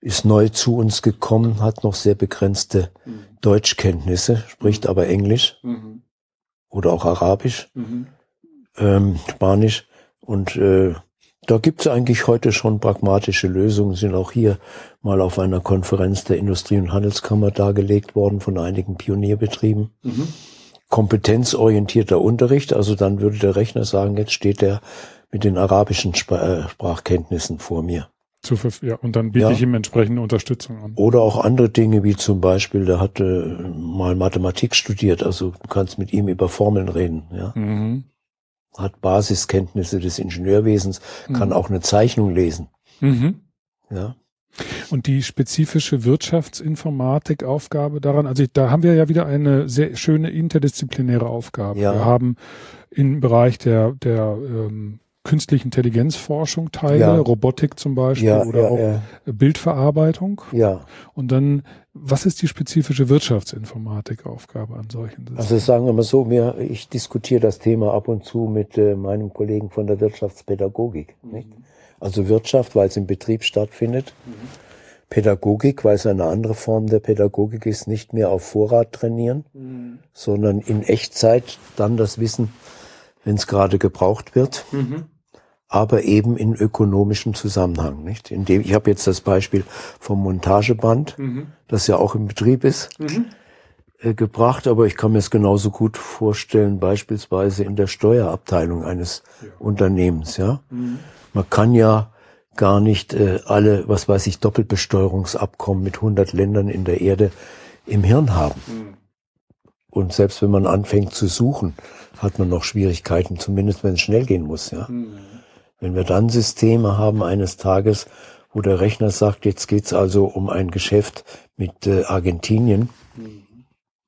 [0.00, 3.24] ist neu zu uns gekommen, hat noch sehr begrenzte mhm.
[3.40, 4.90] Deutschkenntnisse, spricht mhm.
[4.90, 6.02] aber Englisch mhm.
[6.68, 8.08] oder auch Arabisch, mhm.
[8.76, 9.86] ähm, Spanisch
[10.24, 10.94] und äh,
[11.46, 14.58] da gibt es eigentlich heute schon pragmatische Lösungen, sind auch hier
[15.02, 19.90] mal auf einer Konferenz der Industrie- und Handelskammer dargelegt worden von einigen Pionierbetrieben.
[20.02, 20.28] Mhm.
[20.88, 24.80] Kompetenzorientierter Unterricht, also dann würde der Rechner sagen, jetzt steht er
[25.30, 28.08] mit den arabischen äh, Sprachkenntnissen vor mir.
[28.42, 29.50] Zu, ja, und dann biete ja.
[29.50, 30.92] ich ihm entsprechende Unterstützung an.
[30.96, 35.98] Oder auch andere Dinge, wie zum Beispiel, der hatte mal Mathematik studiert, also du kannst
[35.98, 37.52] mit ihm über Formeln reden, ja.
[37.54, 38.04] Mhm
[38.76, 41.00] hat Basiskenntnisse des Ingenieurwesens,
[41.32, 41.54] kann mhm.
[41.54, 42.68] auch eine Zeichnung lesen.
[43.00, 43.40] Mhm.
[43.90, 44.16] Ja.
[44.90, 51.26] Und die spezifische Wirtschaftsinformatik-Aufgabe daran, also da haben wir ja wieder eine sehr schöne interdisziplinäre
[51.26, 51.80] Aufgabe.
[51.80, 51.92] Ja.
[51.92, 52.36] Wir haben
[52.90, 57.16] im Bereich der, der ähm, künstliche Intelligenzforschung Teile, ja.
[57.16, 60.42] Robotik zum Beispiel ja, oder auch Bildverarbeitung.
[60.52, 60.82] Ja.
[61.14, 61.62] Und dann,
[61.94, 65.38] was ist die spezifische Wirtschaftsinformatik-Aufgabe an solchen Systemen?
[65.38, 68.96] Also sagen wir mal so, mir, ich diskutiere das Thema ab und zu mit äh,
[68.96, 71.14] meinem Kollegen von der Wirtschaftspädagogik.
[71.22, 71.30] Mhm.
[71.30, 71.48] Nicht?
[72.00, 74.12] Also Wirtschaft, weil es im Betrieb stattfindet.
[74.26, 74.32] Mhm.
[75.08, 80.00] Pädagogik, weil es eine andere Form der Pädagogik ist, nicht mehr auf Vorrat trainieren, mhm.
[80.12, 82.52] sondern in Echtzeit dann das Wissen,
[83.24, 84.64] wenn es gerade gebraucht wird.
[84.72, 85.04] Mhm
[85.68, 88.30] aber eben in ökonomischem Zusammenhang, nicht?
[88.30, 89.64] Indem ich habe jetzt das Beispiel
[89.98, 91.48] vom Montageband, mhm.
[91.68, 93.26] das ja auch im Betrieb ist, mhm.
[94.00, 99.22] äh, gebracht, aber ich kann mir es genauso gut vorstellen, beispielsweise in der Steuerabteilung eines
[99.42, 99.48] ja.
[99.58, 100.60] Unternehmens, ja.
[100.70, 100.98] Mhm.
[101.32, 102.12] Man kann ja
[102.56, 107.32] gar nicht äh, alle, was weiß ich, Doppelbesteuerungsabkommen mit 100 Ländern in der Erde
[107.86, 108.60] im Hirn haben.
[108.66, 108.94] Mhm.
[109.90, 111.74] Und selbst wenn man anfängt zu suchen,
[112.18, 114.88] hat man noch Schwierigkeiten, zumindest wenn es schnell gehen muss, ja.
[115.84, 118.06] Wenn wir dann Systeme haben eines Tages,
[118.54, 121.26] wo der Rechner sagt, jetzt geht's also um ein Geschäft
[121.58, 123.42] mit äh, Argentinien mhm.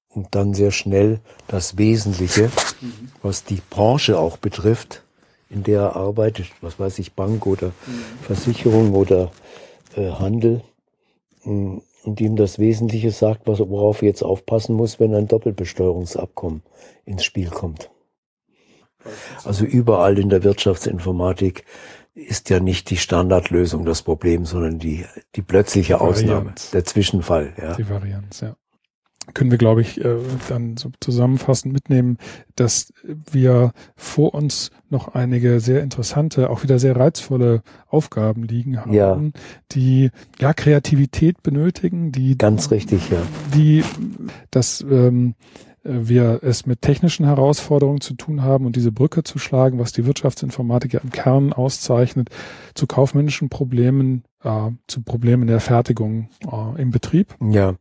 [0.08, 2.44] und dann sehr schnell das Wesentliche,
[2.80, 3.10] mhm.
[3.20, 5.02] was die Branche auch betrifft,
[5.50, 8.22] in der er arbeitet, was weiß ich, Bank oder mhm.
[8.22, 9.30] Versicherung oder
[9.96, 10.62] äh, Handel,
[11.44, 16.62] mm, und ihm das Wesentliche sagt, was, worauf er jetzt aufpassen muss, wenn ein Doppelbesteuerungsabkommen
[17.04, 17.90] ins Spiel kommt.
[19.44, 21.64] Also überall in der Wirtschaftsinformatik
[22.14, 25.04] ist ja nicht die Standardlösung das Problem, sondern die,
[25.34, 27.52] die plötzliche die Ausnahme, der Zwischenfall.
[27.60, 27.74] Ja.
[27.74, 28.56] Die Varianz, ja.
[29.34, 32.16] Können wir, glaube ich, äh, dann so zusammenfassend mitnehmen,
[32.54, 38.92] dass wir vor uns noch einige sehr interessante, auch wieder sehr reizvolle Aufgaben liegen haben,
[38.92, 39.20] ja.
[39.72, 43.18] die ja Kreativität benötigen, die ganz richtig, ja,
[43.52, 43.82] die
[44.52, 45.34] das ähm,
[45.88, 50.06] wir es mit technischen Herausforderungen zu tun haben und diese Brücke zu schlagen, was die
[50.06, 52.30] Wirtschaftsinformatik ja im Kern auszeichnet,
[52.74, 57.34] zu kaufmännischen Problemen, äh, zu Problemen der Fertigung äh, im Betrieb.
[57.40, 57.76] Ja.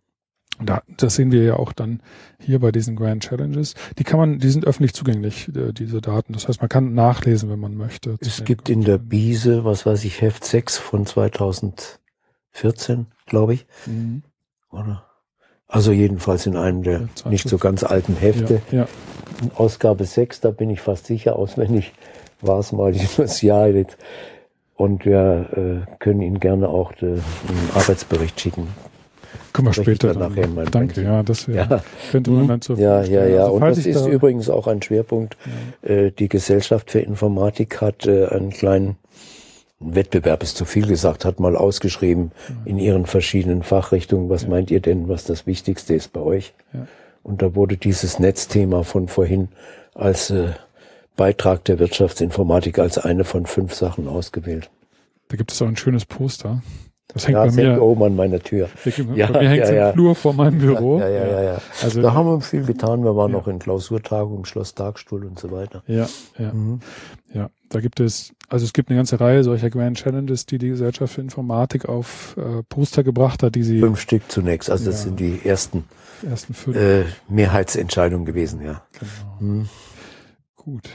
[0.63, 2.01] Da, das sehen wir ja auch dann
[2.39, 3.73] hier bei diesen Grand Challenges.
[3.97, 6.31] Die kann man, die sind öffentlich zugänglich, äh, diese Daten.
[6.31, 8.15] Das heißt, man kann nachlesen, wenn man möchte.
[8.21, 13.67] Es gibt in der BISE, was weiß ich, Heft 6 von 2014, glaube ich.
[13.85, 14.23] Mhm.
[14.71, 15.04] Oder?
[15.75, 18.61] Also jedenfalls in einem der nicht so ganz alten Hefte.
[18.71, 18.87] Ja, ja.
[19.55, 21.91] Ausgabe 6, da bin ich fast sicher, auswendig
[22.39, 23.97] war es mal dieses Jahr jetzt.
[24.77, 28.69] Und wir äh, können Ihnen gerne auch den, den Arbeitsbericht schicken.
[29.51, 31.81] Kommen wir später dann nachher in Danke, ja, das ja.
[32.09, 33.43] könnte man dann zur Ja, ja, ja.
[33.43, 35.35] Also, und das ist da übrigens auch ein Schwerpunkt.
[35.83, 35.89] Ja.
[35.89, 38.95] Äh, die Gesellschaft für Informatik hat äh, einen kleinen
[39.79, 42.55] Wettbewerb ist zu viel gesagt, hat mal ausgeschrieben ja.
[42.65, 44.29] in ihren verschiedenen Fachrichtungen.
[44.29, 44.49] Was ja.
[44.49, 46.53] meint ihr denn, was das Wichtigste ist bei euch?
[46.73, 46.87] Ja.
[47.23, 49.49] Und da wurde dieses Netzthema von vorhin
[49.93, 50.53] als äh,
[51.15, 54.69] Beitrag der Wirtschaftsinformatik als eine von fünf Sachen ausgewählt.
[55.29, 56.61] Da gibt es auch ein schönes Poster.
[57.07, 58.69] Das hängt ja, bei mir hängt oben an meiner Tür.
[59.15, 59.89] Ja, bei mir hängt ja, ja.
[59.89, 60.99] im Flur vor meinem Büro.
[60.99, 61.57] Ja, ja, ja, ja.
[61.81, 63.03] Also, da haben wir viel getan.
[63.03, 65.83] Wir waren noch in Klausurtagung im Schloss Tagstuhl und so weiter.
[65.87, 66.51] Ja, ja.
[66.51, 66.79] Mhm.
[67.33, 70.69] Ja, da gibt es, also es gibt eine ganze Reihe solcher Grand Challenges, die die
[70.69, 73.79] Gesellschaft für Informatik auf äh, Poster gebracht hat, die sie.
[73.79, 74.69] Fünf Stück zunächst.
[74.69, 75.83] Also das sind die ersten,
[76.27, 76.75] ersten fünf.
[76.75, 78.81] Äh, Mehrheitsentscheidungen gewesen, ja.
[78.93, 79.51] Genau.
[79.53, 79.69] Mhm.
[80.55, 80.89] Gut.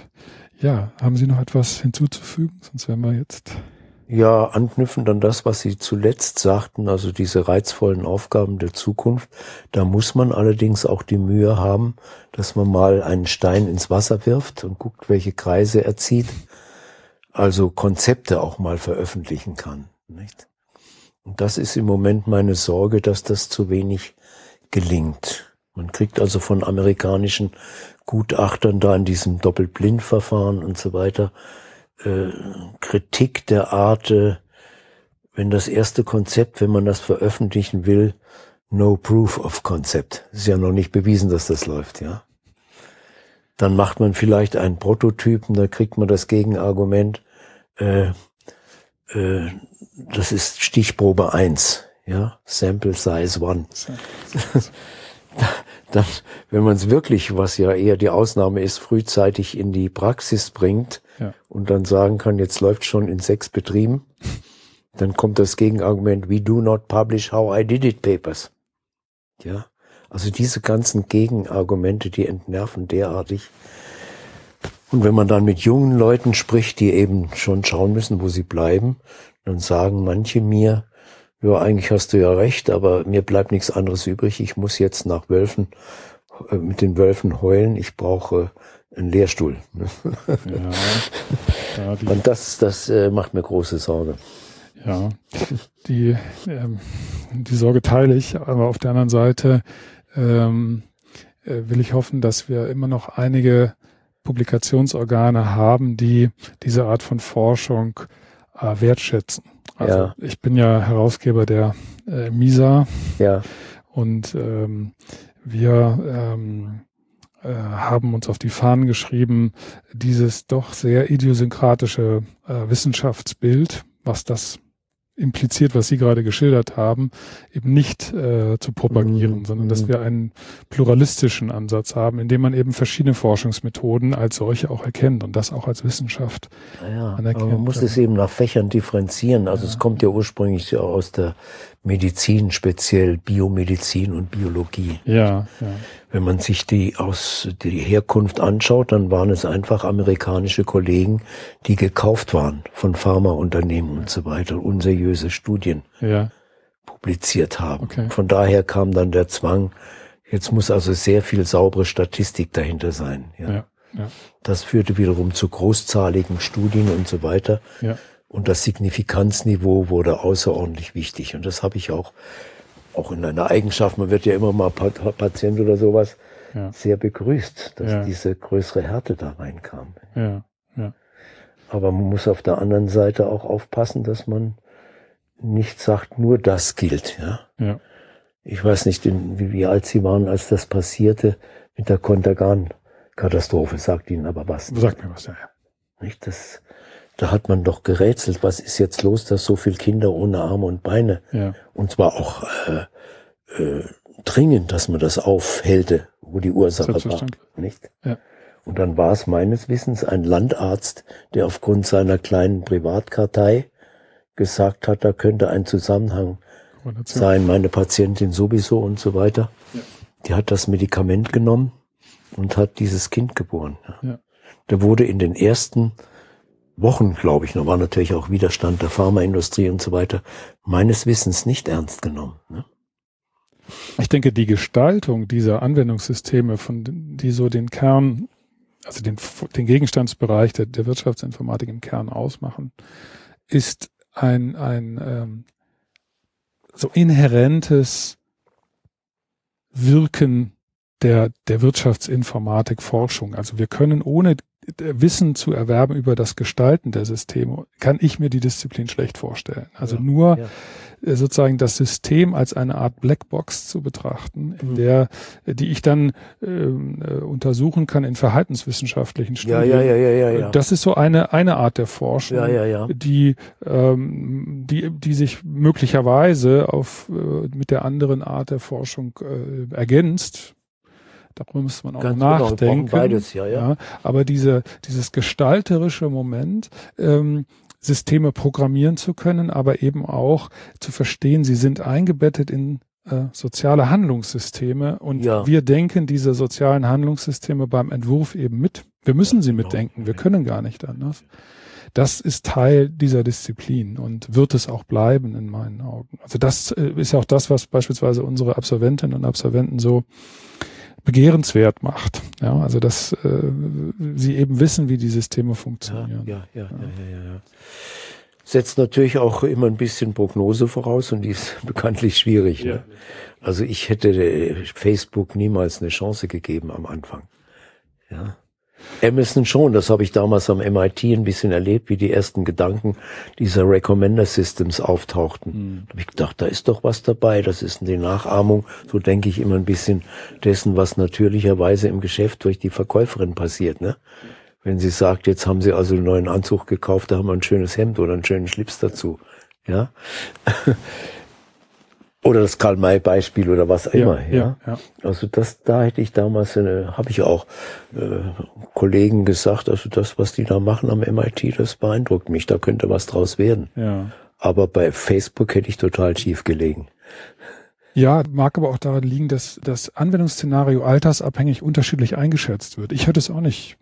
[0.61, 2.61] Ja, haben Sie noch etwas hinzuzufügen?
[2.61, 3.53] Sonst wären wir jetzt
[4.11, 9.29] ja, anknüpfend an das, was Sie zuletzt sagten, also diese reizvollen Aufgaben der Zukunft,
[9.71, 11.95] da muss man allerdings auch die Mühe haben,
[12.33, 16.27] dass man mal einen Stein ins Wasser wirft und guckt, welche Kreise er zieht,
[17.33, 19.89] also Konzepte auch mal veröffentlichen kann.
[20.09, 20.49] Nicht?
[21.23, 24.17] Und das ist im Moment meine Sorge, dass das zu wenig
[24.73, 25.55] gelingt.
[25.75, 27.53] Man kriegt also von amerikanischen
[28.07, 31.31] Gutachtern da in diesem Doppelblindverfahren und so weiter
[32.05, 32.31] äh,
[32.81, 34.37] Kritik der Art, äh,
[35.35, 38.15] wenn das erste Konzept, wenn man das veröffentlichen will,
[38.71, 40.25] no proof of concept.
[40.33, 42.23] Ist ja noch nicht bewiesen, dass das läuft, ja.
[43.57, 47.23] Dann macht man vielleicht einen Prototypen, da kriegt man das Gegenargument,
[47.77, 48.13] äh,
[49.09, 49.51] äh,
[50.13, 53.67] das ist Stichprobe eins, ja, Sample Size One.
[55.93, 56.05] dann,
[56.51, 61.03] wenn man es wirklich, was ja eher die Ausnahme ist, frühzeitig in die Praxis bringt,
[61.19, 61.35] ja.
[61.49, 64.07] und dann sagen kann, jetzt läuft schon in sechs Betrieben,
[64.97, 68.51] dann kommt das Gegenargument, we do not publish how I did it papers.
[69.43, 69.67] Ja,
[70.09, 73.49] also diese ganzen Gegenargumente, die entnerven derartig.
[74.91, 78.43] Und wenn man dann mit jungen Leuten spricht, die eben schon schauen müssen, wo sie
[78.43, 78.97] bleiben,
[79.45, 80.85] dann sagen manche mir,
[81.43, 84.41] ja, eigentlich hast du ja recht, aber mir bleibt nichts anderes übrig.
[84.41, 85.69] Ich muss jetzt nach Wölfen,
[86.51, 87.77] äh, mit den Wölfen heulen.
[87.77, 88.51] Ich brauche
[88.97, 89.57] ein Lehrstuhl.
[90.45, 90.71] Ja,
[91.77, 94.15] ja Und das, das äh, macht mir große Sorge.
[94.85, 95.11] Ja,
[95.87, 96.17] die,
[96.49, 96.81] ähm,
[97.33, 99.63] die Sorge teile ich, aber auf der anderen Seite
[100.17, 100.83] ähm,
[101.45, 103.75] äh, will ich hoffen, dass wir immer noch einige
[104.25, 106.31] Publikationsorgane haben, die
[106.63, 108.01] diese Art von Forschung
[108.59, 109.45] äh, wertschätzen.
[109.81, 110.15] Also ja.
[110.19, 111.75] ich bin ja Herausgeber der
[112.07, 112.87] äh, MISA
[113.19, 113.41] ja.
[113.91, 114.93] und ähm,
[115.43, 116.83] wir ähm,
[117.43, 119.53] äh, haben uns auf die Fahnen geschrieben,
[119.95, 124.59] dieses doch sehr idiosynkratische äh, Wissenschaftsbild, was das
[125.21, 127.11] impliziert, was Sie gerade geschildert haben,
[127.53, 129.45] eben nicht äh, zu propagieren, mhm.
[129.45, 129.89] sondern dass mhm.
[129.89, 130.33] wir einen
[130.71, 135.53] pluralistischen Ansatz haben, in dem man eben verschiedene Forschungsmethoden als solche auch erkennt und das
[135.53, 136.49] auch als Wissenschaft
[136.83, 137.45] ja, anerkennt.
[137.45, 139.49] Aber man muss es eben nach Fächern differenzieren.
[139.49, 139.71] Also ja.
[139.71, 141.35] es kommt ja ursprünglich aus der
[141.83, 145.01] Medizin, speziell Biomedizin und Biologie.
[145.05, 145.69] Ja, ja.
[146.11, 151.23] Wenn man sich die aus die Herkunft anschaut, dann waren es einfach amerikanische Kollegen,
[151.67, 156.31] die gekauft waren von Pharmaunternehmen und so weiter, unseriöse Studien ja.
[156.85, 157.85] publiziert haben.
[157.85, 158.11] Okay.
[158.11, 159.71] Von daher kam dann der Zwang,
[160.31, 163.33] jetzt muss also sehr viel saubere Statistik dahinter sein.
[163.39, 163.51] Ja.
[163.51, 163.65] ja,
[163.95, 164.11] ja.
[164.43, 167.63] Das führte wiederum zu großzahligen Studien und so weiter.
[167.81, 167.97] Ja.
[168.31, 171.35] Und das Signifikanzniveau wurde außerordentlich wichtig.
[171.35, 172.13] Und das habe ich auch,
[172.95, 176.17] auch in einer Eigenschaft, man wird ja immer mal Patient oder sowas,
[176.55, 176.73] ja.
[176.73, 178.05] sehr begrüßt, dass ja.
[178.05, 179.95] diese größere Härte da reinkam.
[180.15, 180.45] Ja.
[180.77, 180.95] Ja.
[181.69, 184.55] Aber man muss auf der anderen Seite auch aufpassen, dass man
[185.43, 187.19] nicht sagt, nur das gilt.
[187.19, 187.41] Ja.
[187.59, 187.81] ja.
[188.45, 191.37] Ich weiß nicht, wie, alt Sie waren, als das passierte
[191.77, 193.77] mit der Kontergan-Katastrophe.
[193.79, 194.69] Sagt Ihnen aber was.
[194.69, 195.35] Sagt mir was, ja.
[196.01, 196.63] Nicht das,
[197.21, 200.65] da hat man doch gerätselt, was ist jetzt los, dass so viele Kinder ohne Arme
[200.65, 201.55] und Beine ja.
[201.75, 203.85] und zwar auch äh, äh,
[204.25, 207.91] dringend, dass man das aufhälte, wo die Ursache war, nicht?
[208.05, 208.17] Ja.
[208.65, 211.05] Und dann war es meines Wissens ein Landarzt,
[211.35, 213.69] der aufgrund seiner kleinen Privatkartei
[214.35, 216.39] gesagt hat, da könnte ein Zusammenhang
[217.05, 219.51] sein, meine Patientin sowieso und so weiter.
[219.75, 219.81] Ja.
[220.27, 221.73] Die hat das Medikament genommen
[222.35, 223.77] und hat dieses Kind geboren.
[224.01, 224.19] Ja.
[224.71, 225.93] Der wurde in den ersten
[226.81, 230.23] Wochen, glaube ich, noch war natürlich auch Widerstand der Pharmaindustrie und so weiter,
[230.65, 232.41] meines Wissens nicht ernst genommen.
[232.49, 232.65] Ne?
[233.99, 236.85] Ich denke, die Gestaltung dieser Anwendungssysteme, von
[237.17, 238.29] die so den Kern,
[238.85, 239.17] also den,
[239.57, 242.73] den Gegenstandsbereich der, der Wirtschaftsinformatik im Kern ausmachen,
[243.47, 245.45] ist ein, ein ähm,
[246.75, 248.17] so inhärentes
[249.73, 250.53] Wirken
[251.03, 253.35] der, der Wirtschaftsinformatik Forschung.
[253.35, 254.37] Also wir können ohne
[254.79, 259.67] Wissen zu erwerben über das Gestalten der Systeme, kann ich mir die Disziplin schlecht vorstellen.
[259.75, 260.47] Also ja, nur ja.
[261.05, 264.75] Äh, sozusagen das System als eine Art Blackbox zu betrachten, in mhm.
[264.75, 265.09] der,
[265.47, 266.13] die ich dann
[266.43, 269.71] ähm, äh, untersuchen kann in verhaltenswissenschaftlichen Studien.
[269.71, 270.51] Ja, ja, ja, ja, ja.
[270.51, 272.89] Das ist so eine eine Art der Forschung, ja, ja, ja.
[272.93, 279.75] die ähm, die die sich möglicherweise auf äh, mit der anderen Art der Forschung äh,
[279.75, 280.55] ergänzt
[281.35, 282.87] Darüber müsste man auch Ganz genau, nachdenken.
[282.87, 283.71] Genau, beides, ja, ja.
[283.71, 287.47] ja, aber diese, dieses gestalterische Moment, ähm,
[287.81, 290.51] Systeme programmieren zu können, aber eben auch
[290.81, 295.47] zu verstehen, sie sind eingebettet in äh, soziale Handlungssysteme und ja.
[295.47, 298.85] wir denken diese sozialen Handlungssysteme beim Entwurf eben mit.
[299.03, 299.63] Wir müssen sie genau.
[299.63, 301.25] mitdenken, wir können gar nicht anders.
[301.95, 306.19] Das ist Teil dieser Disziplin und wird es auch bleiben in meinen Augen.
[306.23, 310.05] Also das äh, ist ja auch das, was beispielsweise unsere Absolventinnen und Absolventen so
[311.05, 312.23] begehrenswert macht.
[312.41, 313.43] Ja, also dass äh,
[314.17, 316.25] sie eben wissen, wie die Systeme funktionieren.
[316.27, 317.25] Ja, ja, ja, ja, ja, ja.
[317.35, 317.41] ja.
[318.45, 322.65] Setzt natürlich auch immer ein bisschen Prognose voraus und die ist bekanntlich schwierig.
[322.65, 322.83] Ne?
[323.41, 327.23] Also ich hätte Facebook niemals eine Chance gegeben am Anfang.
[328.11, 328.37] Ja.
[329.01, 332.97] Emerson schon, das habe ich damals am MIT ein bisschen erlebt, wie die ersten Gedanken
[333.39, 335.53] dieser Recommender Systems auftauchten.
[335.53, 335.83] Mhm.
[335.87, 339.29] Da habe ich gedacht, da ist doch was dabei, das ist eine Nachahmung, so denke
[339.29, 340.03] ich immer ein bisschen
[340.45, 343.81] dessen, was natürlicherweise im Geschäft durch die Verkäuferin passiert.
[343.81, 343.97] Ne?
[344.63, 347.43] Wenn sie sagt, jetzt haben sie also einen neuen Anzug gekauft, da haben wir ein
[347.43, 349.19] schönes Hemd oder einen schönen Schlips dazu.
[349.67, 349.91] Ja.
[352.23, 354.21] Oder das Karl-May-Beispiel oder was immer.
[354.29, 357.47] Ja, ja, ja, Also das, da hätte ich damals, eine, habe ich auch
[357.95, 358.21] äh,
[358.75, 362.45] Kollegen gesagt, also das, was die da machen am MIT, das beeindruckt mich.
[362.45, 363.71] Da könnte was draus werden.
[363.75, 364.11] Ja.
[364.39, 366.89] Aber bei Facebook hätte ich total schief gelegen.
[367.95, 372.93] Ja, mag aber auch daran liegen, dass das Anwendungsszenario altersabhängig unterschiedlich eingeschätzt wird.
[372.93, 373.79] Ich hätte es auch nicht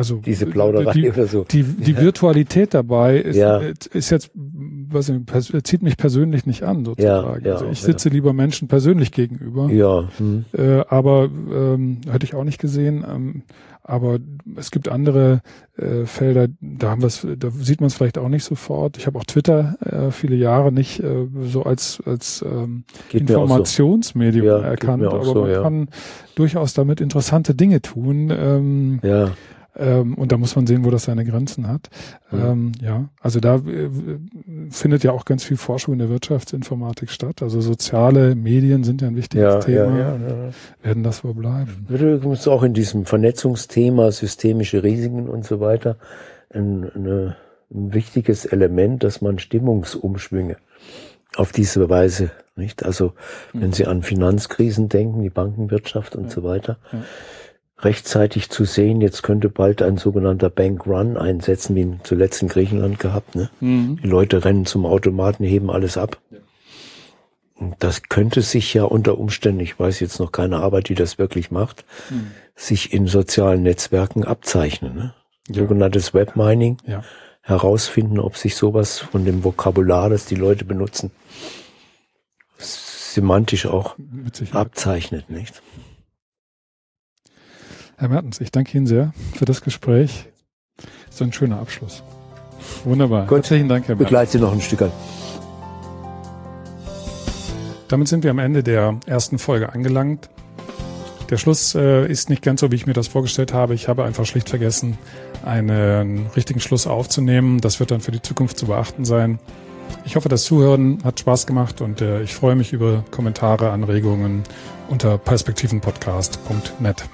[0.00, 1.44] also diese Plauderei die, oder so.
[1.44, 2.00] Die, die ja.
[2.00, 3.58] Virtualität dabei ist, ja.
[3.58, 7.44] ist jetzt, was ich, zieht mich persönlich nicht an, sozusagen.
[7.44, 9.70] Ja, ja, also ich sitze lieber Menschen persönlich gegenüber.
[9.70, 10.08] Ja.
[10.16, 10.46] Hm.
[10.56, 13.04] Äh, aber ähm, hätte ich auch nicht gesehen.
[13.06, 13.42] Ähm,
[13.82, 14.20] aber
[14.56, 15.42] es gibt andere
[15.76, 18.96] äh, Felder, da haben wir's, da sieht man es vielleicht auch nicht sofort.
[18.96, 24.52] Ich habe auch Twitter äh, viele Jahre nicht äh, so als als ähm, Informationsmedium so.
[24.64, 25.88] erkannt, aber so, man kann
[26.36, 28.30] durchaus damit interessante Dinge tun.
[28.30, 29.32] Ähm, ja
[29.80, 31.88] ähm, und da muss man sehen, wo das seine Grenzen hat.
[32.30, 32.44] Mhm.
[32.44, 33.88] Ähm, ja, also da äh,
[34.70, 37.42] findet ja auch ganz viel Forschung in der Wirtschaftsinformatik statt.
[37.42, 39.98] Also soziale Medien sind ja ein wichtiges ja, Thema.
[39.98, 40.50] Ja, ja,
[40.82, 41.86] Werden das wohl bleiben?
[41.88, 45.96] Übrigens auch in diesem Vernetzungsthema, systemische Risiken und so weiter,
[46.52, 47.36] ein, eine,
[47.72, 50.56] ein wichtiges Element, dass man Stimmungsumschwünge
[51.36, 52.84] auf diese Weise, nicht?
[52.84, 53.14] Also,
[53.52, 53.72] wenn mhm.
[53.72, 56.76] Sie an Finanzkrisen denken, die Bankenwirtschaft und so weiter,
[57.82, 62.98] rechtzeitig zu sehen, jetzt könnte bald ein sogenannter Bank Run einsetzen, wie zuletzt in Griechenland
[62.98, 63.34] gehabt.
[63.34, 63.50] Ne?
[63.60, 63.98] Mhm.
[64.02, 66.18] Die Leute rennen zum Automaten, heben alles ab.
[66.30, 66.38] Ja.
[67.54, 71.18] Und das könnte sich ja unter Umständen, ich weiß jetzt noch keine Arbeit, die das
[71.18, 72.30] wirklich macht, mhm.
[72.54, 74.94] sich in sozialen Netzwerken abzeichnen.
[74.94, 75.14] Ne?
[75.48, 75.62] Ja.
[75.62, 76.78] Sogenanntes Webmining.
[76.86, 77.04] Ja.
[77.42, 81.10] Herausfinden, ob sich sowas von dem Vokabular, das die Leute benutzen,
[82.58, 83.96] semantisch auch
[84.52, 85.62] abzeichnet, nicht?
[88.00, 90.24] Herr Mertens, ich danke Ihnen sehr für das Gespräch.
[91.10, 92.02] So ein schöner Abschluss.
[92.84, 93.26] Wunderbar.
[93.26, 93.40] Gut.
[93.40, 94.08] Herzlichen Dank, Herr Mertens.
[94.08, 94.92] Begleite Sie noch ein Stück an.
[97.88, 100.30] Damit sind wir am Ende der ersten Folge angelangt.
[101.28, 103.74] Der Schluss äh, ist nicht ganz so, wie ich mir das vorgestellt habe.
[103.74, 104.96] Ich habe einfach schlicht vergessen,
[105.44, 107.60] einen richtigen Schluss aufzunehmen.
[107.60, 109.38] Das wird dann für die Zukunft zu beachten sein.
[110.06, 114.44] Ich hoffe, das Zuhören hat Spaß gemacht und äh, ich freue mich über Kommentare, Anregungen
[114.88, 117.04] unter perspektivenpodcast.net.